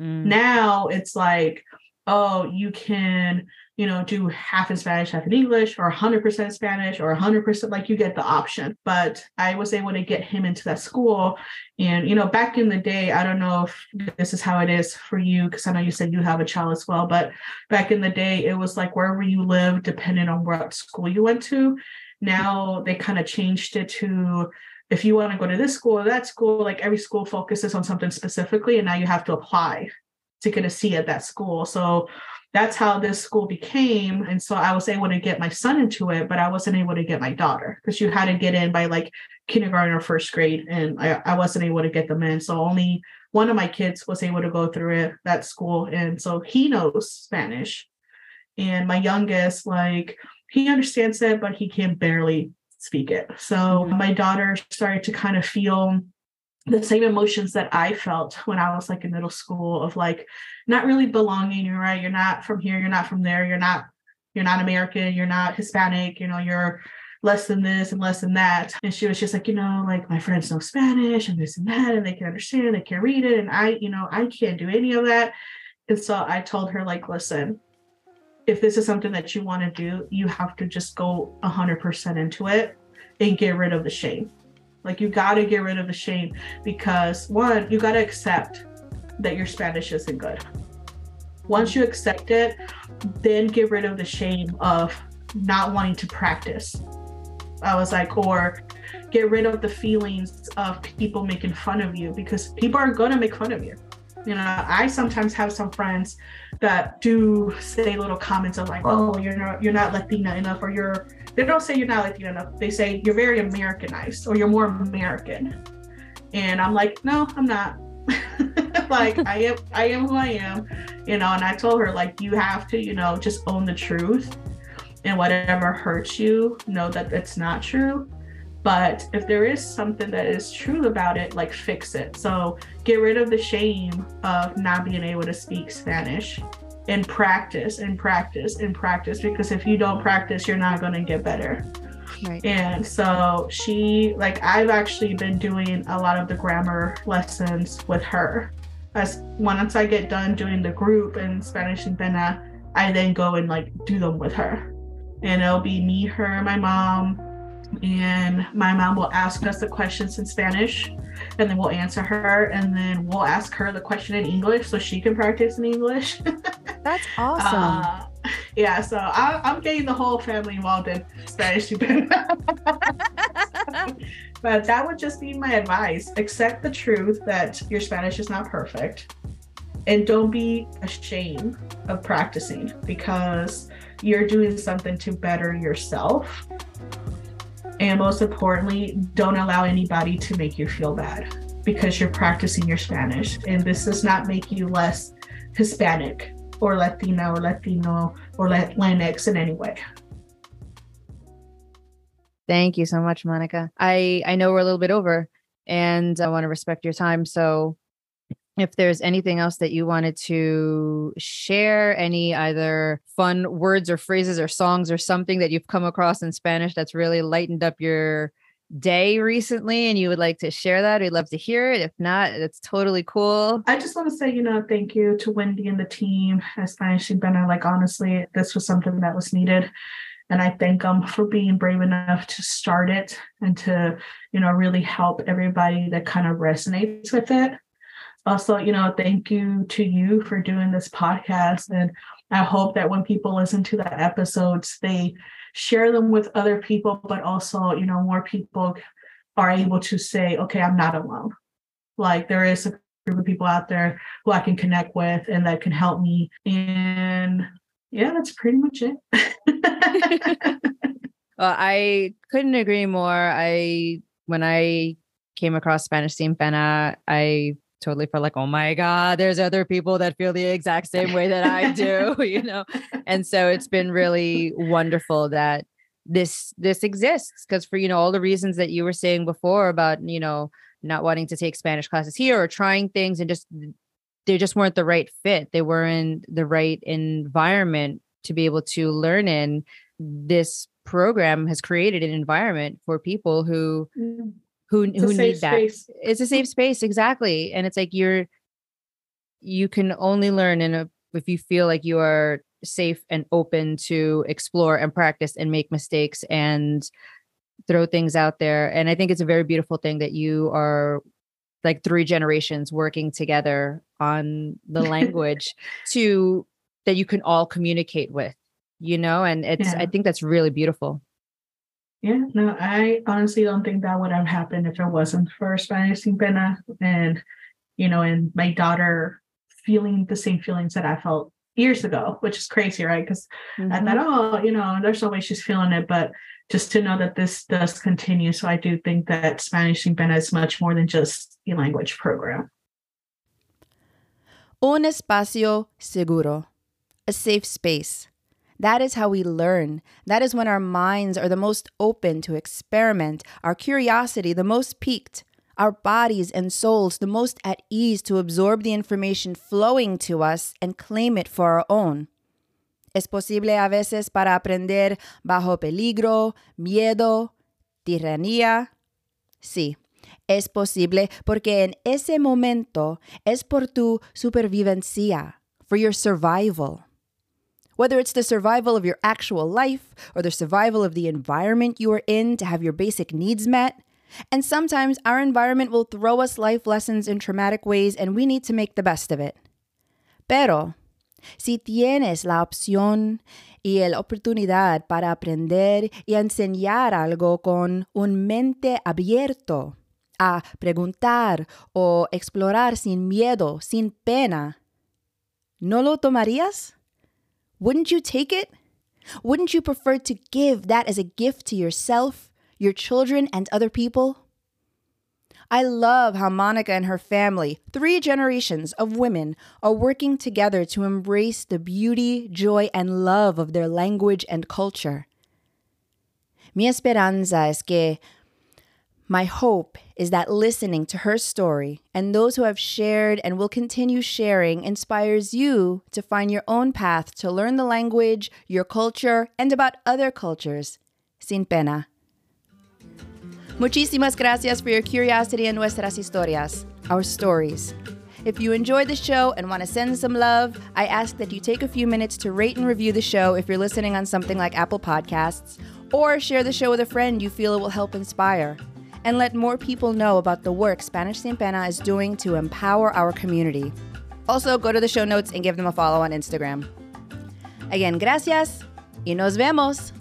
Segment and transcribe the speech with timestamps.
[0.00, 0.26] Mm.
[0.26, 1.64] Now it's like,
[2.06, 7.00] oh, you can you know, do half in Spanish, half in English, or 100% Spanish,
[7.00, 8.76] or 100% like you get the option.
[8.84, 11.36] But I was able to get him into that school.
[11.78, 14.70] And, you know, back in the day, I don't know if this is how it
[14.70, 17.06] is for you, because I know you said you have a child as well.
[17.06, 17.32] But
[17.68, 21.24] back in the day, it was like wherever you live, depending on what school you
[21.24, 21.76] went to.
[22.20, 24.50] Now they kind of changed it to
[24.90, 27.74] if you want to go to this school or that school, like every school focuses
[27.74, 29.88] on something specifically, and now you have to apply
[30.42, 31.64] to get a seat at that school.
[31.64, 32.08] So
[32.54, 34.22] that's how this school became.
[34.22, 36.94] And so I was able to get my son into it, but I wasn't able
[36.94, 39.12] to get my daughter because you had to get in by like
[39.48, 40.66] kindergarten or first grade.
[40.70, 42.40] And I, I wasn't able to get them in.
[42.40, 45.86] So only one of my kids was able to go through it, that school.
[45.86, 47.88] And so he knows Spanish.
[48.56, 50.16] And my youngest, like,
[50.48, 53.28] he understands it, but he can barely speak it.
[53.36, 53.98] So mm-hmm.
[53.98, 55.98] my daughter started to kind of feel
[56.66, 60.26] the same emotions that I felt when I was like in middle school of like
[60.66, 61.66] not really belonging.
[61.66, 62.00] You're right.
[62.00, 62.78] You're not from here.
[62.78, 63.44] You're not from there.
[63.44, 63.86] You're not,
[64.34, 65.12] you're not American.
[65.12, 66.20] You're not Hispanic.
[66.20, 66.80] You know, you're
[67.22, 68.74] less than this and less than that.
[68.82, 71.66] And she was just like, you know, like my friends know Spanish and this and
[71.66, 73.38] that, and they can understand, they can read it.
[73.38, 75.32] And I, you know, I can't do any of that.
[75.88, 77.60] And so I told her, like, listen,
[78.46, 82.18] if this is something that you want to do, you have to just go 100%
[82.18, 82.76] into it
[83.20, 84.30] and get rid of the shame.
[84.84, 88.66] Like, you got to get rid of the shame because one, you got to accept
[89.18, 90.44] that your Spanish isn't good.
[91.48, 92.56] Once you accept it,
[93.20, 94.94] then get rid of the shame of
[95.34, 96.76] not wanting to practice.
[97.62, 98.62] I was like, or
[99.10, 103.10] get rid of the feelings of people making fun of you because people are going
[103.10, 103.76] to make fun of you.
[104.26, 106.16] You know, I sometimes have some friends
[106.60, 110.70] that do say little comments of like, "Oh, you're not you're not Latina enough," or
[110.70, 112.58] "You're." They don't say you're not Latina enough.
[112.58, 115.62] They say you're very Americanized or you're more American.
[116.32, 117.76] And I'm like, no, I'm not.
[118.90, 120.68] like I am I am who I am,
[121.06, 123.74] you know, and I told her like you have to, you know, just own the
[123.74, 124.36] truth
[125.04, 128.08] and whatever hurts you, know that it's not true.
[128.64, 132.16] But if there is something that is true about it, like fix it.
[132.16, 136.40] So get rid of the shame of not being able to speak Spanish
[136.88, 141.02] and practice and practice and practice because if you don't practice, you're not going to
[141.02, 141.70] get better.
[142.22, 142.42] Right.
[142.42, 148.02] And so she, like, I've actually been doing a lot of the grammar lessons with
[148.02, 148.50] her.
[148.94, 153.34] As once I get done doing the group in Spanish Sin Pena, I then go
[153.34, 154.74] and like do them with her
[155.24, 157.18] and it'll be me, her, my mom,
[157.82, 160.88] and my mom will ask us the questions in Spanish,
[161.38, 164.78] and then we'll answer her, and then we'll ask her the question in English so
[164.78, 166.20] she can practice in English.
[166.84, 167.62] That's awesome.
[167.62, 168.04] Uh,
[168.56, 171.70] yeah, so I, am getting the whole family involved in Spanish.
[174.42, 176.12] but that would just be my advice.
[176.16, 179.14] Accept the truth that your Spanish is not perfect,
[179.86, 181.56] and don't be ashamed
[181.88, 183.68] of practicing because
[184.02, 186.46] you're doing something to better yourself.
[187.80, 192.76] And most importantly, don't allow anybody to make you feel bad because you're practicing your
[192.76, 193.38] Spanish.
[193.46, 195.12] And this does not make you less
[195.56, 199.76] Hispanic or Latina or Latino or Latinx in any way.
[202.46, 203.70] Thank you so much, Monica.
[203.78, 205.28] I, I know we're a little bit over
[205.66, 207.24] and I want to respect your time.
[207.24, 207.76] So
[208.56, 214.38] if there's anything else that you wanted to share, any either fun words or phrases
[214.38, 218.32] or songs or something that you've come across in Spanish that's really lightened up your
[218.78, 221.80] day recently and you would like to share that, we'd love to hear it.
[221.80, 223.62] If not, it's totally cool.
[223.66, 226.70] I just want to say, you know, thank you to Wendy and the team at
[226.70, 227.46] Spanish Sin Pena.
[227.48, 229.70] Like, honestly, this was something that was needed.
[230.30, 233.98] And I thank them for being brave enough to start it and to,
[234.32, 237.52] you know, really help everybody that kind of resonates with it
[238.26, 241.70] also, you know, thank you to you for doing this podcast.
[241.70, 241.90] And
[242.30, 245.14] I hope that when people listen to the episodes, they
[245.52, 248.76] share them with other people, but also, you know, more people
[249.36, 251.32] are able to say, okay, I'm not alone.
[251.98, 255.46] Like there is a group of people out there who I can connect with and
[255.46, 256.30] that can help me.
[256.46, 257.46] And
[257.90, 258.96] yeah, that's pretty much it.
[261.38, 263.12] well, I couldn't agree more.
[263.12, 264.96] I when I
[265.36, 269.98] came across Spanish Sin Pena, I totally felt like, oh my God, there's other people
[269.98, 272.64] that feel the exact same way that I do, you know?
[273.06, 275.66] And so it's been really wonderful that
[276.06, 279.70] this this exists because for you know all the reasons that you were saying before
[279.70, 280.50] about you know
[280.82, 283.46] not wanting to take spanish classes here or trying things and just
[284.26, 285.50] they just weren't the right fit.
[285.52, 289.64] They weren't the right environment to be able to learn in.
[289.98, 294.32] This program has created an environment for people who mm
[294.74, 295.52] who who need that.
[295.52, 295.90] Space.
[296.02, 297.52] It's a safe space, exactly.
[297.52, 298.26] And it's like you're
[299.40, 303.76] you can only learn in a if you feel like you are safe and open
[303.76, 306.90] to explore and practice and make mistakes and
[307.68, 308.68] throw things out there.
[308.68, 311.00] And I think it's a very beautiful thing that you are
[311.62, 315.54] like three generations working together on the language
[315.92, 316.46] to
[316.84, 318.34] that you can all communicate with,
[318.80, 319.78] you know, and it's yeah.
[319.78, 321.00] I think that's really beautiful.
[322.04, 326.02] Yeah, no, I honestly don't think that would have happened if it wasn't for Spanish
[326.02, 327.24] Sin Pena and,
[327.78, 329.22] you know, and my daughter
[329.64, 333.02] feeling the same feelings that I felt years ago, which is crazy, right?
[333.02, 333.72] Because Mhm.
[333.72, 336.12] I thought, oh, you know, there's no way she's feeling it, but
[336.50, 338.32] just to know that this does continue.
[338.32, 341.96] So I do think that Spanish Sin Pena is much more than just a language
[341.96, 342.50] program.
[344.60, 346.44] Un espacio seguro,
[347.08, 348.08] a safe space.
[348.58, 349.82] That is how we learn.
[350.06, 354.80] That is when our minds are the most open to experiment, our curiosity the most
[354.80, 355.24] piqued,
[355.56, 360.54] our bodies and souls the most at ease to absorb the information flowing to us
[360.60, 362.08] and claim it for our own.
[362.94, 367.34] Es posible a veces para aprender bajo peligro, miedo,
[367.84, 368.70] tiranía.
[369.40, 369.76] Sí,
[370.28, 376.84] es posible porque en ese momento es por tu supervivencia, for your survival.
[377.76, 381.92] Whether it's the survival of your actual life or the survival of the environment you
[381.92, 383.80] are in to have your basic needs met.
[384.30, 388.44] And sometimes our environment will throw us life lessons in traumatic ways and we need
[388.44, 389.36] to make the best of it.
[390.28, 390.74] Pero,
[391.36, 393.22] si tienes la opción
[393.62, 399.76] y la oportunidad para aprender y enseñar algo con un mente abierto,
[400.18, 404.60] a preguntar o explorar sin miedo, sin pena,
[405.58, 406.73] ¿no lo tomarías?
[407.64, 408.50] Wouldn't you take it?
[409.22, 413.70] Wouldn't you prefer to give that as a gift to yourself, your children, and other
[413.70, 414.18] people?
[415.50, 420.82] I love how Monica and her family, three generations of women, are working together to
[420.82, 425.06] embrace the beauty, joy, and love of their language and culture.
[426.54, 427.96] Mi esperanza es que
[429.06, 433.48] my hope is that listening to her story and those who have shared and will
[433.48, 439.28] continue sharing inspires you to find your own path to learn the language, your culture,
[439.38, 440.78] and about other cultures.
[441.20, 441.86] Sin pena.
[443.58, 447.74] Muchísimas gracias for your curiosity in nuestras historias, our stories.
[448.24, 451.40] If you enjoyed the show and want to send some love, I ask that you
[451.40, 454.38] take a few minutes to rate and review the show if you're listening on something
[454.38, 455.58] like Apple Podcasts,
[455.92, 458.56] or share the show with a friend you feel it will help inspire.
[459.04, 462.92] And let more people know about the work Spanish Sin Pena is doing to empower
[462.94, 463.72] our community.
[464.28, 466.66] Also, go to the show notes and give them a follow on Instagram.
[467.70, 468.64] Again, gracias
[469.06, 469.92] y nos vemos.